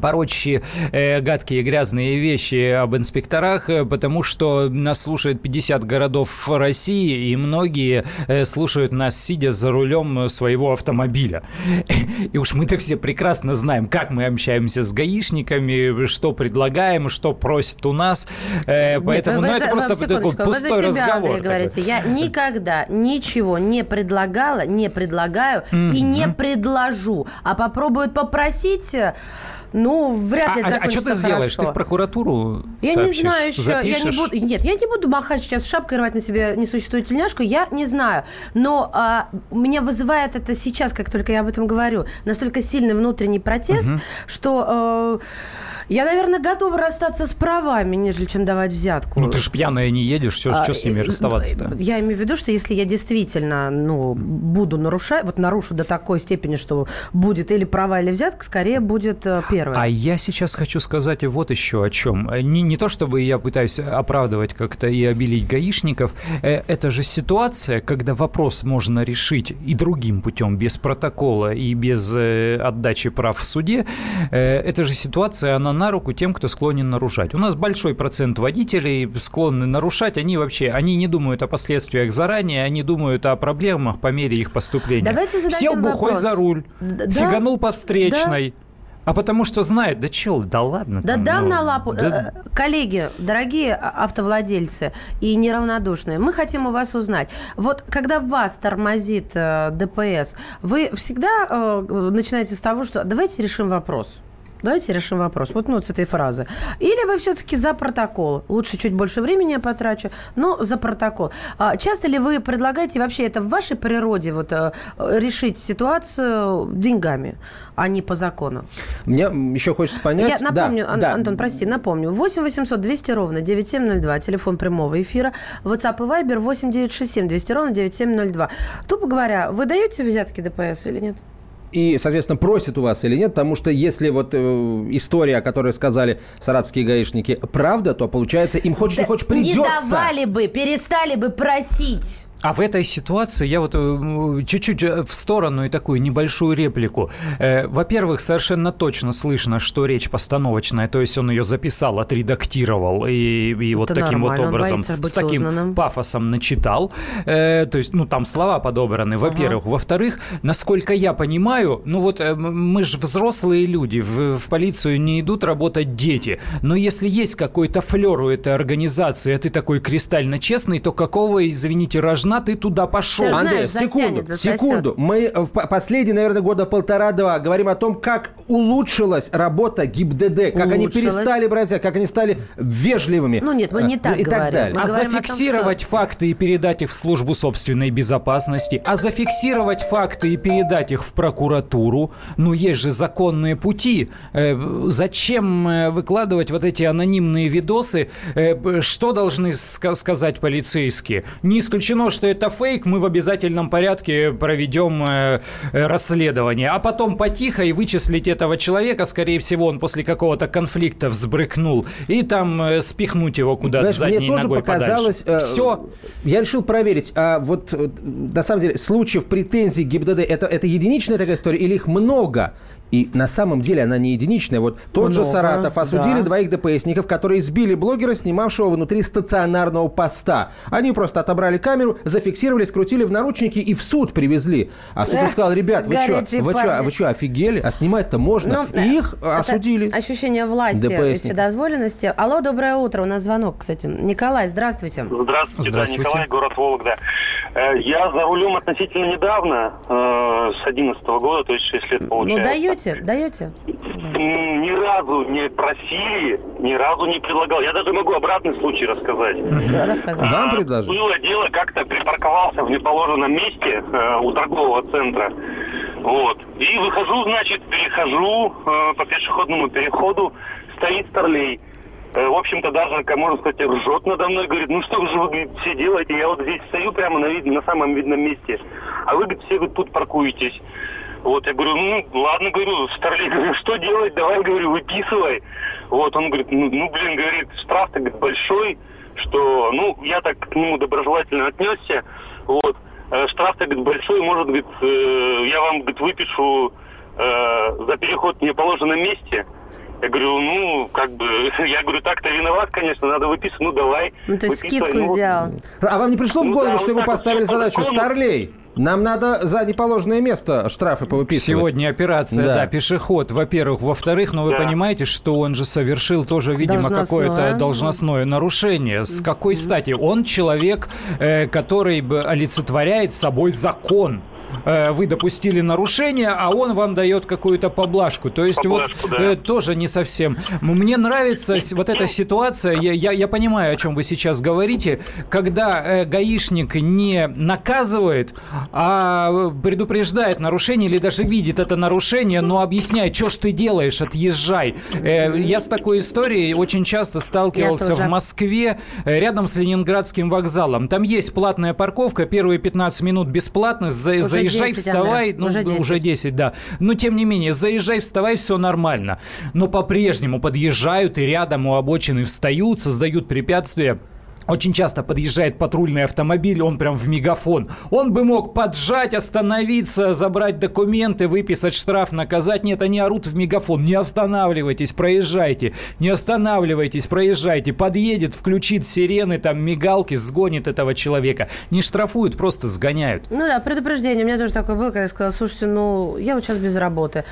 [0.00, 7.30] порочащие э, гадкие грязные вещи об инспекторах, э, потому что нас слушает 50 городов России,
[7.30, 11.42] и многие э, слушают нас, сидя за рулем своего автомобиля.
[12.32, 17.84] И уж мы-то все прекрасно знаем, как мы общаемся с гаишниками, что предлагаем, что просят
[17.86, 18.28] у нас.
[18.66, 21.30] Э, поэтому, Нет, ну, это просто такой пустой вы себя, разговор.
[21.36, 25.94] Андрей, говорите, я никогда ничего не предлагала, не предлагаю mm-hmm.
[25.94, 28.96] и не предложу, а попробуют попросить
[29.72, 31.56] ну, вряд ли а, это а, а что ты сделаешь?
[31.56, 33.16] Ты в прокуратуру Я сообщишь?
[33.16, 33.62] не знаю еще.
[33.62, 34.04] Запишешь?
[34.04, 37.42] Я не буду, нет, я не буду махать сейчас шапкой, рвать на себе несуществующую тельняшку.
[37.42, 38.24] Я не знаю.
[38.54, 43.40] Но а, меня вызывает это сейчас, как только я об этом говорю, настолько сильный внутренний
[43.40, 44.00] протест, угу.
[44.26, 45.20] что...
[45.22, 45.26] Э,
[45.88, 49.20] я, наверное, готова расстаться с правами, нежели чем давать взятку.
[49.20, 51.76] Ну, ты же пьяная не едешь, все, а, что с ними расставаться-то?
[51.78, 56.18] Я имею в виду, что если я действительно ну, буду нарушать, вот нарушу до такой
[56.18, 59.80] степени, что будет или права, или взятка, скорее будет э, первое.
[59.80, 62.28] А я сейчас хочу сказать вот еще о чем.
[62.34, 66.14] Не, не то, чтобы я пытаюсь оправдывать как-то и обелить гаишников.
[66.42, 72.12] Э, это же ситуация, когда вопрос можно решить и другим путем, без протокола и без
[72.16, 73.86] э, отдачи прав в суде.
[74.30, 77.34] Это же ситуация, она на руку тем, кто склонен нарушать.
[77.34, 82.64] У нас большой процент водителей склонны нарушать, они вообще, они не думают о последствиях заранее,
[82.64, 85.04] они думают о проблемах по мере их поступления.
[85.04, 86.20] Давайте Сел бухой вопрос.
[86.20, 87.10] за руль, да?
[87.10, 88.50] фиганул по встречной.
[88.50, 88.56] Да?
[89.06, 91.00] А потому что знает, да чел, да ладно.
[91.00, 91.92] Да там, дам ну, на лапу.
[91.92, 92.32] Да...
[92.34, 97.28] Э, коллеги, дорогие автовладельцы и неравнодушные, мы хотим у вас узнать.
[97.56, 103.68] Вот когда вас тормозит э, ДПС, вы всегда э, начинаете с того, что давайте решим
[103.68, 104.18] вопрос.
[104.66, 105.50] Давайте решим вопрос.
[105.54, 106.48] Вот, ну, вот с этой фразы.
[106.80, 108.42] Или вы все-таки за протокол?
[108.48, 111.30] Лучше чуть больше времени я потрачу, но за протокол.
[111.56, 117.36] А часто ли вы предлагаете, вообще это в вашей природе, вот, э, решить ситуацию деньгами,
[117.76, 118.64] а не по закону?
[119.04, 119.24] Мне
[119.54, 120.40] еще хочется понять...
[120.40, 121.14] Я напомню, да, Ан- да.
[121.14, 122.10] Антон, прости, напомню.
[122.10, 125.32] 8 800 200 ровно 9702, телефон прямого эфира.
[125.62, 128.48] WhatsApp и Viber 8 967 200 ровно 9702.
[128.88, 131.16] Тупо говоря, вы даете взятки ДПС или нет?
[131.72, 134.38] И, соответственно, просит у вас или нет, потому что если вот э,
[134.90, 139.58] история, о которой сказали саратские гаишники, правда, то получается им хочешь да не хочешь придется.
[139.58, 142.25] Не давали бы, перестали бы просить.
[142.46, 147.10] А в этой ситуации я вот э, чуть-чуть э, в сторону и такую небольшую реплику.
[147.40, 153.50] Э, во-первых, совершенно точно слышно, что речь постановочная, то есть он ее записал, отредактировал и,
[153.50, 155.74] и вот таким вот образом, с таким узнанным.
[155.74, 156.92] пафосом начитал.
[157.24, 159.64] То есть, ну, там слова подобраны, во-первых.
[159.64, 159.70] Ага.
[159.70, 165.42] Во-вторых, насколько я понимаю, ну вот мы же взрослые люди, в, в полицию не идут
[165.42, 166.38] работать дети.
[166.62, 171.48] Но если есть какой-то флер у этой организации, а ты такой кристально честный, то какого,
[171.48, 173.34] извините, рожна ты туда пошел?
[173.34, 174.94] Андрей, секунду, секунду.
[174.96, 180.88] Мы в последние, наверное, года полтора-два говорим о том, как улучшилась работа ГИБДД, как они
[180.88, 183.40] перестали брать, как они стали вежливыми.
[183.40, 184.44] Ну нет, мы не так и говорим.
[184.44, 184.80] Так далее.
[184.80, 185.96] а зафиксировать том, что...
[185.96, 191.12] факты и передать их в службу собственной безопасности, а зафиксировать факты и передать их в
[191.12, 194.10] прокуратуру, ну есть же законные пути.
[194.32, 198.08] Э, зачем э, выкладывать вот эти анонимные видосы?
[198.34, 201.24] Э, что должны сказать полицейские?
[201.42, 205.40] Не исключено, что это фейк, мы в обязательном порядке проведем э,
[205.72, 206.70] э, расследование.
[206.70, 212.22] А потом потихо и вычислить этого человека, скорее всего, он после какого-то конфликта взбрыкнул, и
[212.22, 215.46] там э, спихнуть его куда-то задней мне ногой тоже показалось, подальше.
[215.46, 215.86] Все.
[216.24, 221.36] Я решил проверить, а вот на самом деле случаев претензий ГИБДД это, это единичная такая
[221.36, 222.54] история или их много?
[222.90, 224.60] И на самом деле она не единичная.
[224.60, 226.22] Вот тот Много, же Саратов осудили да.
[226.22, 230.50] двоих ДПСников, которые сбили блогера, снимавшего внутри стационарного поста.
[230.70, 234.70] Они просто отобрали камеру, зафиксировали, скрутили в наручники и в суд привезли.
[234.94, 237.60] А суд Эх, сказал, ребят, вы что, вы что, вы что, офигели?
[237.60, 238.66] А снимать-то можно.
[238.72, 239.90] Ну, и их осудили.
[239.90, 241.00] Ощущение власти ДПСник.
[241.00, 242.12] и вседозволенности.
[242.16, 243.02] Алло, доброе утро.
[243.02, 243.86] У нас звонок, кстати.
[243.86, 245.04] Николай, здравствуйте.
[245.04, 246.02] Здравствуйте, здравствуйте.
[246.04, 246.96] Да, Николай, город Вологда.
[247.54, 252.38] Э, я за рулем относительно недавно, э, с 11 года, то есть 6 лет получается.
[252.38, 253.52] Ну, даете, даете?
[253.66, 257.60] Ни разу не просили, ни разу не предлагал.
[257.60, 259.36] Я даже могу обратный случай рассказать.
[259.86, 260.30] Рассказывай.
[260.30, 260.92] Вам предложил?
[260.92, 265.32] Было дело, как-то припарковался в неположенном месте э, у торгового центра.
[266.02, 266.38] Вот.
[266.58, 268.54] И выхожу, значит, перехожу
[268.96, 270.32] по пешеходному переходу,
[270.76, 271.60] стоит старлей.
[272.14, 275.50] Э, в общем-то, даже, можно сказать, ржет надо мной, говорит, ну что же вы говорит,
[275.60, 278.58] все делаете, я вот здесь стою прямо на, вид, на самом видном месте,
[279.04, 280.60] а вы, говорит, все говорит, тут паркуетесь.
[281.26, 285.42] Вот, я говорю, ну, ладно, говорю, Старлей, говорю, что делать, давай, говорю, выписывай.
[285.90, 288.78] Вот, он говорит, ну, ну блин, говорит, штраф-то, большой,
[289.16, 292.04] что, ну, я так к нему доброжелательно отнесся,
[292.46, 292.76] вот,
[293.10, 296.72] э, штраф-то, говорит, большой, может, говорит, э, я вам, говорит, выпишу
[297.18, 299.46] э, за переход в неположенном месте,
[300.02, 301.26] я говорю, ну, как бы,
[301.66, 304.12] я говорю, так-то виноват, конечно, надо выписывать, ну, давай.
[304.26, 305.52] Ну, то есть скидку ну, взял.
[305.80, 307.84] А вам не пришло в ну голову, ну, да, что вот ему поставили задачу?
[307.84, 311.46] Старлей, нам надо за неположенное место штрафы повыписывать.
[311.46, 313.80] Сегодня операция, да, да пешеход, во-первых.
[313.80, 314.64] Во-вторых, но ну, вы да.
[314.64, 319.04] понимаете, что он же совершил тоже, видимо, какое-то должностное нарушение.
[319.04, 319.92] С какой стати?
[319.92, 324.20] Он человек, э, который олицетворяет собой закон.
[324.64, 328.30] Э, вы допустили нарушение, а он вам дает какую-то поблажку.
[328.30, 329.32] То есть поблажку, вот да.
[329.32, 330.36] э, тоже не совсем.
[330.60, 335.82] Мне нравится вот эта ситуация, я, я, я понимаю, о чем вы сейчас говорите, когда
[335.82, 338.34] э, гаишник не наказывает,
[338.72, 344.76] а предупреждает нарушение или даже видит это нарушение, но объясняет, что ж ты делаешь, отъезжай.
[344.92, 350.88] Э, я с такой историей очень часто сталкивался в Москве э, рядом с Ленинградским вокзалом.
[350.88, 355.40] Там есть платная парковка, первые 15 минут бесплатно, за, заезжай, 10, вставай, Андре.
[355.40, 355.80] ну, уже 10.
[355.80, 356.52] уже 10, да.
[356.80, 359.18] Но, тем не менее, заезжай, вставай, все нормально.
[359.54, 363.98] Но по-прежнему подъезжают и рядом у обочины встают, создают препятствия.
[364.48, 367.68] Очень часто подъезжает патрульный автомобиль, он прям в мегафон.
[367.90, 372.62] Он бы мог поджать, остановиться, забрать документы, выписать штраф, наказать.
[372.62, 373.84] Нет, они орут в мегафон.
[373.84, 375.74] Не останавливайтесь, проезжайте.
[375.98, 377.72] Не останавливайтесь, проезжайте.
[377.72, 381.48] Подъедет, включит сирены, там мигалки, сгонит этого человека.
[381.70, 383.24] Не штрафуют, просто сгоняют.
[383.30, 384.24] Ну да, предупреждение.
[384.24, 387.24] У меня тоже такое было, когда я сказала, слушайте, ну, я вот сейчас без работы.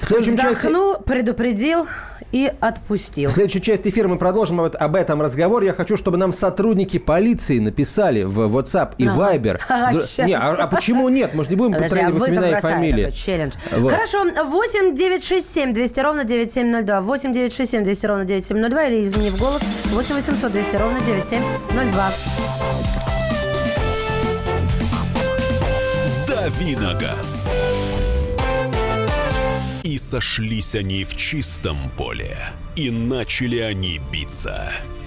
[0.00, 1.04] В следующем Вздохнул, части...
[1.08, 1.86] предупредил
[2.32, 3.30] и отпустил.
[3.30, 5.62] В следующей части эфира мы продолжим об этом разговор.
[5.62, 9.34] Я хочу, чтобы нам сотрудники полиции написали в WhatsApp и ага.
[9.34, 9.60] Viber.
[9.72, 9.92] А,
[10.26, 11.30] не, а, а почему нет?
[11.34, 13.10] Мы же не будем Подожди, а имена и фамилии.
[13.10, 13.54] Челлендж.
[13.78, 13.90] Вот.
[13.90, 14.24] Хорошо.
[14.24, 17.00] 8 9 6 7 200 ровно 9702.
[17.00, 22.12] 8 9 6 7 200 ровно 9702 или изменив голос 8 800 200 ровно 9702.
[26.28, 27.50] Давиногаз.
[29.82, 32.36] И сошлись они в чистом поле,
[32.76, 34.72] и начали они биться.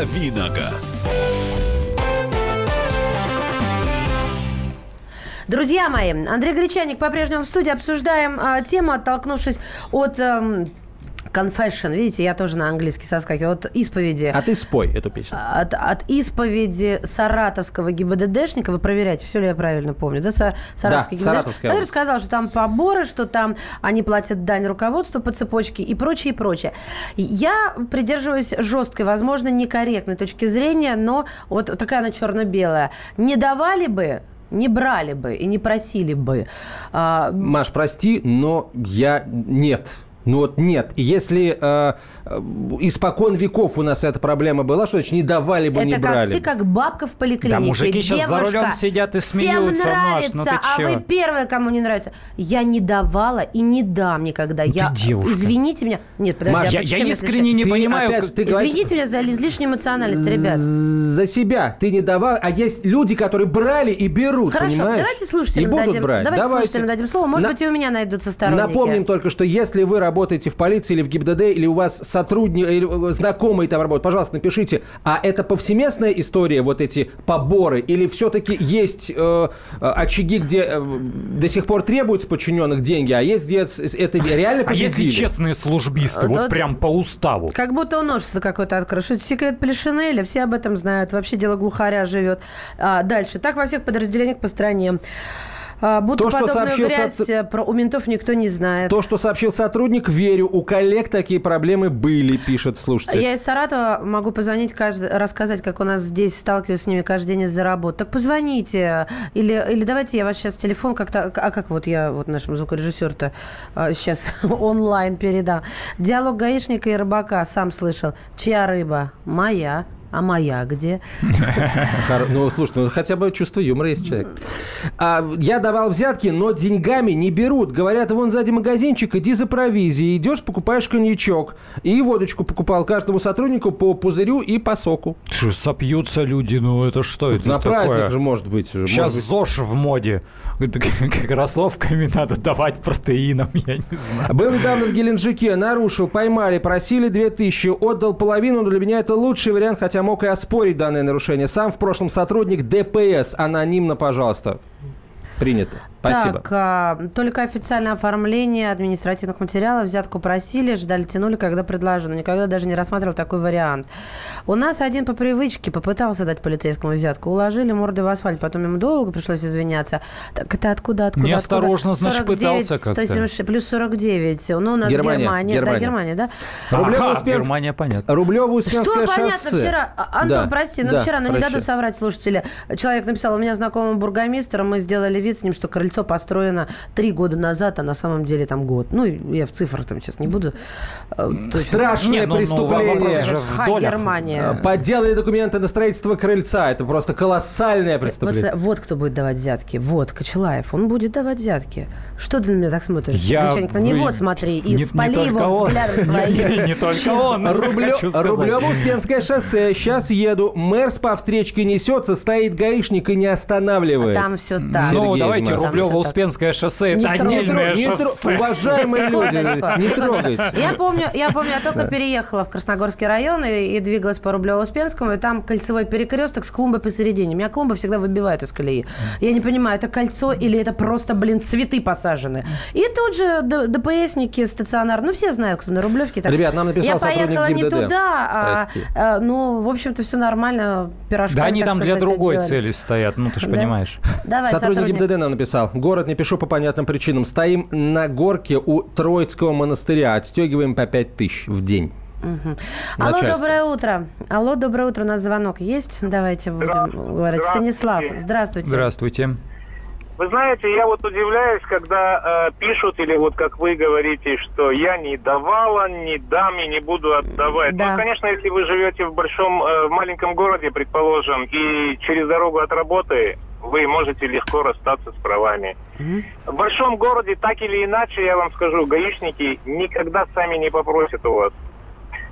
[0.00, 1.06] Давиногаз.
[5.46, 7.68] Друзья мои, Андрей Гречаник по-прежнему в студии.
[7.68, 9.60] Обсуждаем э, тему, оттолкнувшись
[9.92, 10.18] от...
[10.18, 10.64] Э,
[11.32, 13.52] Confession, видите, я тоже на английский соскакиваю.
[13.52, 14.32] От исповеди.
[14.34, 15.38] А ты спой эту песню.
[15.40, 20.30] От, от исповеди саратовского ГИБДДшника, вы проверяете, все ли я правильно помню, да?
[20.30, 25.32] Саратовский да, ГИБДДшник, который сказал, что там поборы, что там они платят дань руководству по
[25.32, 26.72] цепочке и прочее, и прочее.
[27.16, 32.90] Я придерживаюсь жесткой, возможно, некорректной точки зрения, но вот такая она черно-белая.
[33.16, 36.46] Не давали бы не брали бы и не просили бы.
[36.92, 39.90] А, Маш, прости, но я нет.
[40.26, 40.92] Ну вот нет.
[40.96, 41.92] И если э,
[42.26, 42.40] э,
[42.80, 46.02] испокон веков у нас эта проблема была, что значит не давали бы, это не как,
[46.02, 46.32] брали.
[46.32, 47.58] ты как бабка в поликлинике.
[47.58, 49.74] Да, мужики Девушка, сейчас за рулем сидят и смеются.
[49.74, 50.92] Всем нравится, Маш, ну а чего?
[50.92, 52.12] вы первая, кому не нравится.
[52.36, 54.64] Я не давала и не дам никогда.
[54.64, 55.32] Ну, я, ты девушка.
[55.32, 56.00] Извините меня.
[56.18, 56.58] Нет, подожди.
[56.58, 58.10] Маш, а я, я искренне не ты понимаю.
[58.10, 58.34] Опять, как...
[58.34, 60.58] ты Извините говоришь, меня за излишнюю эмоциональность, ребят.
[60.58, 64.98] За себя ты не давал, а есть люди, которые брали и берут, Хорошо, понимаешь?
[64.98, 66.02] давайте слушателям и будут дадим.
[66.02, 66.24] брать.
[66.24, 67.26] Давайте, давайте слушателям дадим слово.
[67.26, 67.52] Может На...
[67.52, 68.60] быть, и у меня найдутся сторонники.
[68.60, 72.68] Напомним только, что если вы работаете в полиции или в ГИБДД, или у вас сотрудник,
[72.68, 78.06] или э, знакомые там работают, пожалуйста, напишите, а это повсеместная история, вот эти поборы, или
[78.06, 79.48] все-таки есть э,
[79.80, 84.74] очаги, где э, до сих пор требуются подчиненных деньги, а есть где это реально А
[84.74, 87.50] если честные службисты, вот, вот прям по уставу?
[87.54, 89.02] Как будто он офис какой-то открыл.
[89.02, 91.12] Что это секрет Плешинеля, все об этом знают.
[91.12, 92.40] Вообще дело глухаря живет.
[92.78, 93.38] А, дальше.
[93.38, 94.98] Так во всех подразделениях по стране.
[95.80, 97.44] А, будто то, что сообщил грязь со...
[97.44, 98.90] про у ментов никто не знает.
[98.90, 100.46] То, что сообщил сотрудник, верю.
[100.46, 103.20] У коллег такие проблемы были, пишет слушатель.
[103.20, 107.28] Я из Саратова могу позвонить, каждый, рассказать, как у нас здесь сталкиваюсь с ними каждый
[107.28, 107.98] день из-за работы.
[108.00, 109.06] Так позвоните.
[109.34, 111.32] Или, или давайте я ваш сейчас телефон как-то...
[111.34, 113.32] А как вот я вот нашему звукорежиссеру-то
[113.74, 115.62] сейчас онлайн передам.
[115.98, 118.14] Диалог гаишника и рыбака сам слышал.
[118.36, 119.12] Чья рыба?
[119.24, 119.86] Моя.
[120.10, 121.00] А моя где?
[122.28, 124.28] Ну, слушай, ну хотя бы чувство юмора есть человек.
[124.98, 127.72] А, я давал взятки, но деньгами не берут.
[127.72, 130.16] Говорят, вон сзади магазинчик, иди за провизией.
[130.16, 131.56] Идешь, покупаешь коньячок.
[131.82, 135.16] И водочку покупал каждому сотруднику по пузырю и по соку.
[135.30, 136.56] Что, сопьются люди?
[136.56, 137.86] Ну, это что Тут это На такое?
[137.86, 138.68] праздник же может быть.
[138.68, 140.22] Сейчас может ЗОЖ в моде.
[141.28, 144.34] Кроссовками надо давать протеином, я не знаю.
[144.34, 149.52] Был недавно в Геленджике, нарушил, поймали, просили 2000, отдал половину, но для меня это лучший
[149.52, 151.48] вариант, хотя мог и оспорить данное нарушение.
[151.48, 153.34] Сам в прошлом сотрудник ДПС.
[153.36, 154.60] Анонимно, пожалуйста.
[155.38, 155.76] Принято.
[156.00, 156.40] Спасибо.
[156.40, 159.86] Так, а, только официальное оформление административных материалов.
[159.86, 162.14] Взятку просили, ждали, тянули, когда предложено.
[162.14, 163.86] Никогда даже не рассматривал такой вариант.
[164.46, 167.30] У нас один по привычке попытался дать полицейскому взятку.
[167.30, 170.00] Уложили морды в асфальт, потом ему долго пришлось извиняться.
[170.34, 172.10] Так это откуда, откуда, Неосторожно, откуда?
[172.10, 173.04] значит, пытался как-то.
[173.04, 174.48] 176, плюс 49.
[174.60, 175.18] Ну, у нас Германия.
[175.24, 175.54] Германия.
[175.54, 175.74] Германия.
[175.74, 176.30] Да, Германия, да?
[176.76, 178.12] Рублево Ага, Германия, понятно.
[178.14, 179.58] Рублево-Успенское Что понятно шоссе.
[179.58, 179.92] вчера?
[179.96, 182.42] А, Антон, Да, прости, но да, вчера, ну не дадут соврать слушатели.
[182.76, 187.12] Человек написал, у меня знакомый бургомистр, мы сделали вид с ним, что крыльцо построено три
[187.12, 188.88] года назад, а на самом деле там год.
[188.92, 190.52] Ну, я в цифрах там сейчас не буду.
[191.16, 191.30] э.
[191.54, 193.24] Страшное Не, ну, ну, преступление.
[193.66, 193.80] долях.
[193.80, 194.60] Германия.
[194.62, 196.70] Подделали документы на строительство крыльца.
[196.70, 198.54] Это просто колоссальное Вот, преступление.
[198.54, 199.76] вот кто будет давать взятки.
[199.78, 200.72] Вот, Кочелаев.
[200.74, 201.88] Он будет давать взятки.
[202.18, 203.16] Что ты на меня так смотришь?
[203.20, 205.68] Я- Гречаник, на него ну, смотри и не- не спали только его он.
[205.68, 206.64] взглядом своим.
[206.66, 207.46] Не только он.
[207.48, 209.74] Рублево-Успенское шоссе.
[209.74, 210.52] Сейчас еду.
[210.54, 214.14] Мэр по встречке несется, стоит гаишник и не останавливает.
[214.14, 214.92] Там все так.
[214.92, 215.70] Ну, давайте, Москвы.
[215.88, 218.34] Рублево-Успенское шоссе, Не это отдельное шоссе.
[218.34, 220.42] Уважаемые люди, не трогайте.
[220.54, 225.14] Я помню, я помню, я только переехала в Красногорский район и, и двигалась по Рублево-Успенскому,
[225.14, 227.34] и там кольцевой перекресток с клумбой посередине.
[227.34, 228.86] Меня клумбы всегда выбивают из колеи.
[229.20, 232.44] Я не понимаю, это кольцо или это просто, блин, цветы посажены.
[232.72, 236.20] И тут же ДПСники стационар, ну все знают, кто на Рублевке.
[236.20, 236.32] так.
[236.32, 237.70] Ребят, нам написал Я поехала не ГИБДД.
[237.82, 240.90] туда, а, а, ну, в общем-то, все нормально.
[241.08, 243.56] Пирожками, Да они там для другой цели стоят, ну ты же Да?
[243.56, 243.98] понимаешь.
[244.24, 245.00] Давай, Сотрудник сотрудник.
[245.00, 245.69] ГИБДД нам написал.
[245.74, 247.24] Город не пишу по понятным причинам.
[247.24, 250.14] Стоим на горке у Троицкого монастыря.
[250.14, 251.92] Отстегиваем по 5 тысяч в день.
[252.22, 252.56] Мгм.
[252.98, 254.06] Алло, доброе утро.
[254.28, 255.04] Алло, доброе утро.
[255.04, 256.00] У нас звонок есть?
[256.02, 257.44] Давайте будем говорить.
[257.44, 258.68] Станислав, здравствуйте.
[258.68, 259.30] Здравствуйте.
[260.18, 264.98] Вы знаете, я вот удивляюсь, когда э, пишут, или вот как вы говорите, что я
[264.98, 267.74] не давала, не дам и не буду отдавать.
[267.78, 267.92] Да.
[267.92, 272.58] Ну, конечно, если вы живете в большом, э, в маленьком городе, предположим, и через дорогу
[272.58, 275.76] от работы, вы можете легко расстаться с правами.
[275.98, 276.24] Mm-hmm.
[276.46, 281.34] В большом городе, так или иначе, я вам скажу, гаишники никогда сами не попросят у
[281.34, 281.52] вас.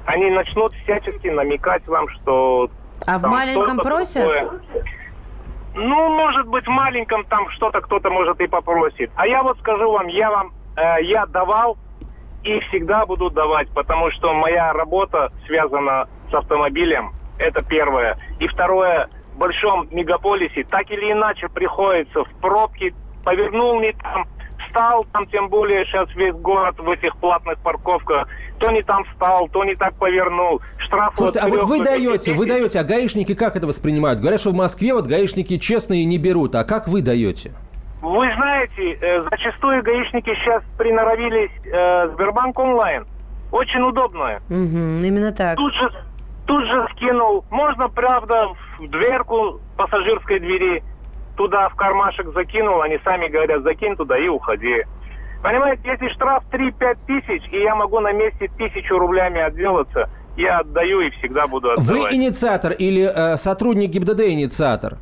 [0.06, 2.70] Они начнут всячески намекать вам, что...
[3.06, 4.26] А в маленьком просят?
[4.26, 4.60] Такое.
[5.74, 9.10] Ну, может быть, в маленьком там что-то кто-то может и попросит.
[9.14, 11.76] А я вот скажу вам, я вам, э, я давал
[12.42, 17.12] и всегда буду давать, потому что моя работа связана с автомобилем.
[17.38, 18.18] Это первое.
[18.40, 19.08] И второе,
[19.38, 24.26] большом мегаполисе так или иначе приходится в пробке, повернул не там,
[24.66, 28.28] встал там, тем более сейчас весь город в этих платных парковках,
[28.58, 30.60] то не там встал, то не так повернул.
[30.78, 34.20] Штраф Слушайте, а вот вы даете, вы даете, а гаишники как это воспринимают?
[34.20, 37.52] Говорят, что в Москве вот гаишники честные не берут, а как вы даете?
[38.00, 43.06] Вы знаете, э, зачастую гаишники сейчас приноровились э, Сбербанк онлайн.
[43.50, 44.40] Очень удобно.
[44.50, 45.56] Угу, именно так.
[45.56, 45.90] Тут же,
[46.48, 47.44] тут же скинул.
[47.50, 50.82] Можно, правда, в дверку пассажирской двери
[51.36, 54.82] туда в кармашек закинул, они сами говорят, закинь туда и уходи.
[55.42, 61.00] Понимаете, если штраф 3-5 тысяч, и я могу на месте тысячу рублями отделаться, я отдаю
[61.00, 62.10] и всегда буду отдавать.
[62.10, 64.98] Вы инициатор или э, сотрудник ГИБДД инициатор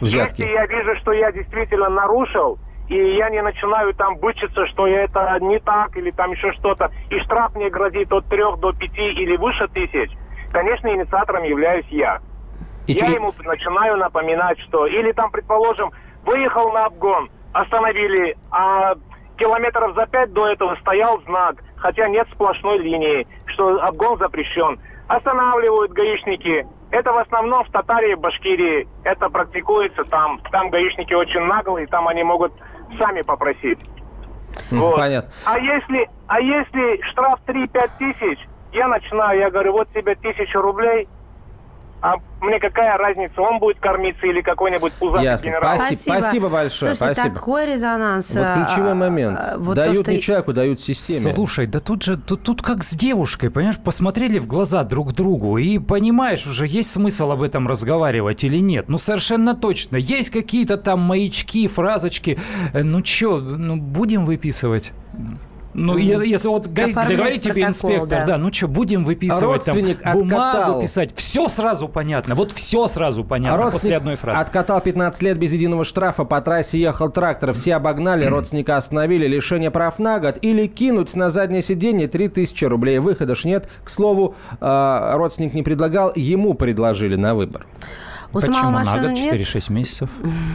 [0.00, 0.40] взятки?
[0.40, 5.38] Если я вижу, что я действительно нарушил, и я не начинаю там бычиться, что это
[5.40, 9.36] не так или там еще что-то, и штраф мне грозит от 3 до 5 или
[9.36, 10.10] выше тысяч,
[10.56, 12.18] конечно, инициатором являюсь я.
[12.86, 13.12] И я че...
[13.12, 14.86] ему начинаю напоминать, что...
[14.86, 15.90] Или там, предположим,
[16.24, 18.94] выехал на обгон, остановили, а
[19.36, 24.80] километров за пять до этого стоял знак, хотя нет сплошной линии, что обгон запрещен.
[25.08, 26.66] Останавливают гаишники.
[26.90, 28.88] Это в основном в Татарии, Башкирии.
[29.04, 30.40] Это практикуется там.
[30.50, 32.52] Там гаишники очень наглые, там они могут
[32.98, 33.78] сами попросить.
[34.70, 34.96] Вот.
[34.96, 35.30] Понятно.
[35.44, 38.38] А если, а если штраф 3-5 тысяч,
[38.72, 41.08] я начинаю, я говорю, вот тебе тысяча рублей,
[42.02, 45.46] а мне какая разница, он будет кормиться или какой-нибудь пузатый Ясно.
[45.46, 45.76] генерал?
[45.76, 46.94] Спасибо, спасибо большое.
[46.94, 47.34] Слушайте, спасибо.
[47.34, 48.36] такой резонанс.
[48.36, 49.38] Вот ключевой а, момент.
[49.40, 50.12] А, вот дают то, что...
[50.12, 51.34] не человеку, дают системе.
[51.34, 55.56] Слушай, да тут же, тут, тут как с девушкой, понимаешь, посмотрели в глаза друг другу
[55.56, 58.88] и понимаешь уже, есть смысл об этом разговаривать или нет.
[58.88, 59.96] Ну, совершенно точно.
[59.96, 62.38] Есть какие-то там маячки, фразочки.
[62.74, 64.92] Э, ну, что, ну, будем выписывать?
[65.76, 68.24] Ну, если вот говорит тебе инспектор, да.
[68.24, 70.82] да, ну что, будем выписывать Родственник там, бумагу откатал.
[70.82, 74.40] писать, все сразу понятно, вот все сразу понятно Родственник после одной фразы.
[74.40, 79.70] откатал 15 лет без единого штрафа, по трассе ехал трактор, все обогнали, родственника остановили, лишение
[79.70, 83.68] прав на год, или кинуть на заднее сиденье 3000 рублей, выхода ж нет.
[83.84, 87.66] К слову, э, родственник не предлагал, ему предложили на выбор.
[88.32, 89.34] У Почему самого машины на год, нет.
[89.34, 90.10] 4-6 месяцев?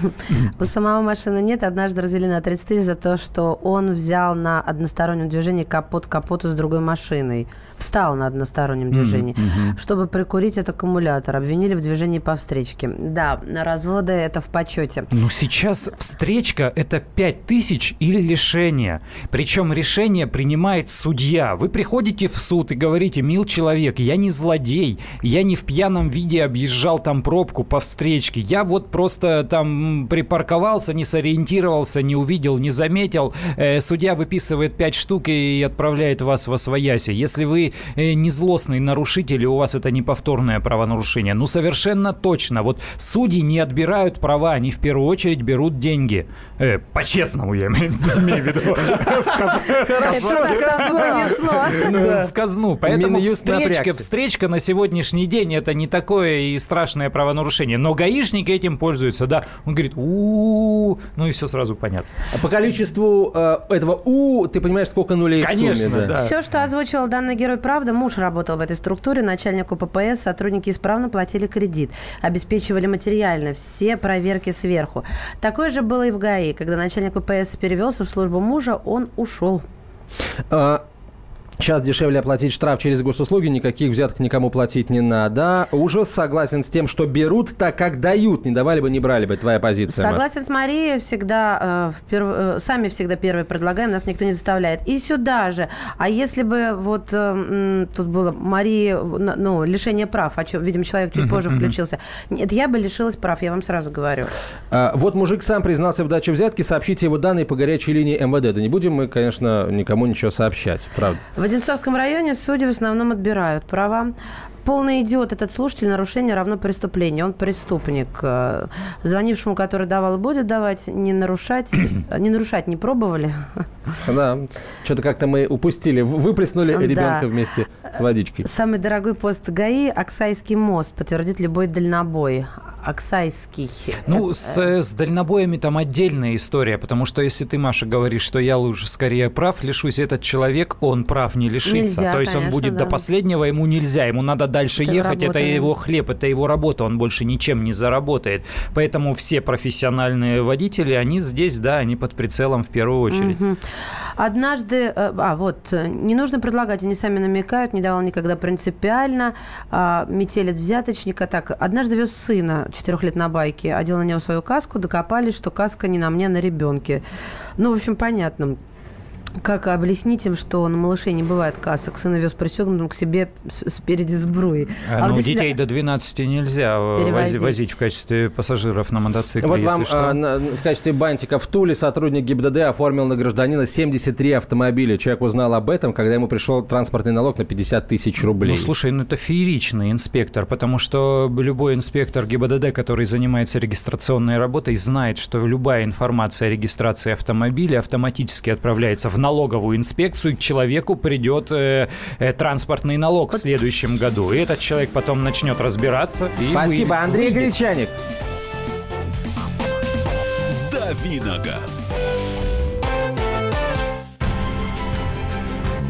[0.60, 1.64] У самого машины нет.
[1.64, 6.50] Однажды развели на 30 тысяч за то, что он взял на одностороннем движении капот капоту
[6.50, 7.48] с другой машиной.
[7.82, 9.36] Встал на одностороннем движении,
[9.76, 11.36] чтобы прикурить этот аккумулятор.
[11.36, 12.88] Обвинили в движении по встречке.
[12.88, 15.06] Да, разводы это в почете.
[15.12, 19.02] Ну, сейчас встречка– это 5 тысяч или лишение.
[19.32, 21.56] Причем решение принимает судья.
[21.56, 26.10] Вы приходите в суд и говорите, мил человек, я не злодей, я не в пьяном
[26.10, 28.42] виде объезжал там пробку, по встречке.
[28.42, 33.34] Я вот просто там припарковался, не сориентировался, не увидел, не заметил.
[33.58, 37.10] Э, судья выписывает 5 штук и отправляет вас в освояси.
[37.10, 42.14] Если вы э, не злостный нарушитель, и у вас это не повторное правонарушение, ну совершенно
[42.14, 42.64] точно.
[42.64, 46.28] Вот судьи не отбирают права, они в первую очередь берут деньги.
[46.58, 48.62] Э, по-честному я имею в виду.
[52.28, 52.76] В казну.
[52.76, 57.78] Поэтому встречка, встречка на сегодняшний день это не такое и страшное правонарушение нарушение.
[57.78, 59.46] Но гаишники этим пользуются, да.
[59.66, 62.08] Он говорит, у, ну и все сразу понятно.
[62.34, 66.18] А по количеству э, этого у, ты понимаешь, сколько нулей Конечно, да.
[66.18, 67.94] Все, что озвучил данный герой, правда.
[67.94, 71.92] Муж работал в этой структуре, начальнику ППС, сотрудники исправно платили кредит,
[72.22, 75.04] обеспечивали материально, все проверки сверху.
[75.40, 76.54] Такое же было и в ГАИ.
[76.54, 79.62] Когда начальник ППС перевелся в службу мужа, он ушел.
[80.50, 80.86] А,
[81.62, 85.68] Сейчас дешевле оплатить штраф через госуслуги, никаких взяток никому платить не надо.
[85.72, 88.46] Ужас согласен с тем, что берут так, как дают.
[88.46, 89.38] Не давали бы, не брали бы.
[89.38, 90.10] Твоя позиция.
[90.10, 90.46] Согласен Маш.
[90.48, 91.00] с Марией.
[91.00, 92.28] Всегда, э, перв...
[92.28, 94.88] э, сами всегда первые предлагаем, нас никто не заставляет.
[94.88, 95.70] И сюда же.
[96.00, 101.14] А если бы вот э, тут было Марии, ну, лишение прав, а что, видимо, человек
[101.14, 102.00] чуть позже включился.
[102.32, 104.26] Нет, я бы лишилась прав, я вам сразу говорю.
[104.72, 108.54] А, вот мужик сам признался в даче взятки, сообщите его данные по горячей линии МВД.
[108.56, 111.20] Да не будем мы, конечно, никому ничего сообщать, правда.
[111.52, 114.14] В Одинцовском районе судьи в основном отбирают права.
[114.64, 117.26] полный идиот этот слушатель, нарушение равно преступление.
[117.26, 118.08] Он преступник.
[118.22, 118.68] Э,
[119.04, 121.74] звонившему, который давал, будет давать, не нарушать,
[122.18, 123.34] не нарушать не пробовали.
[124.08, 124.38] Да,
[124.86, 128.48] что-то как-то мы упустили, выплеснули ребенка вместе с водичкой.
[128.48, 132.46] Самый дорогой пост ГАИ– Оксайский мост, подтвердит любой дальнобой.
[132.84, 133.70] Оксайский.
[134.08, 138.58] Ну, с, с дальнобоями там отдельная история, потому что если ты, Маша, говоришь, что я
[138.58, 141.76] лучше скорее прав лишусь, этот человек, он прав не лишится.
[141.76, 142.86] Нельзя, То есть конечно, он будет да.
[142.86, 146.84] до последнего, ему нельзя, ему надо дальше это ехать, это его хлеб, это его работа,
[146.84, 148.44] он больше ничем не заработает.
[148.74, 153.40] Поэтому все профессиональные водители, они здесь, да, они под прицелом в первую очередь.
[153.40, 153.58] Угу.
[154.16, 159.34] Однажды, э, а вот, не нужно предлагать, они сами намекают, не давал никогда принципиально,
[159.70, 161.28] а, метелит взяточника.
[161.28, 165.52] Так, однажды вез сына четырех лет на байке, одел на него свою каску, докопались, что
[165.52, 167.04] каска не на мне, а на ребенке.
[167.58, 168.58] Ну, в общем, понятно.
[169.44, 171.98] Как объяснить им, что на малышей не бывает касок?
[171.98, 174.68] Сына вез пристегнутым к себе спереди сбруи.
[174.90, 177.42] А, а ну, детей до 12 нельзя перевозить.
[177.42, 181.76] возить в качестве пассажиров на мотоцикле, Вот вам а, на, в качестве бантика в Туле
[181.76, 184.98] сотрудник ГИБДД оформил на гражданина 73 автомобиля.
[184.98, 188.52] Человек узнал об этом, когда ему пришел транспортный налог на 50 тысяч рублей.
[188.52, 194.76] Ну, слушай, ну это фееричный инспектор, потому что любой инспектор ГИБДД, который занимается регистрационной работой,
[194.76, 201.52] знает, что любая информация о регистрации автомобиля автоматически отправляется в налоговую инспекцию, к человеку придет
[201.52, 201.88] э,
[202.20, 204.32] э, транспортный налог в следующем году.
[204.32, 206.30] И этот человек потом начнет разбираться.
[206.40, 206.92] И Спасибо, выйдет.
[206.92, 207.32] Андрей.
[207.32, 207.90] Гречаник.
[210.72, 211.91] Давиногаз.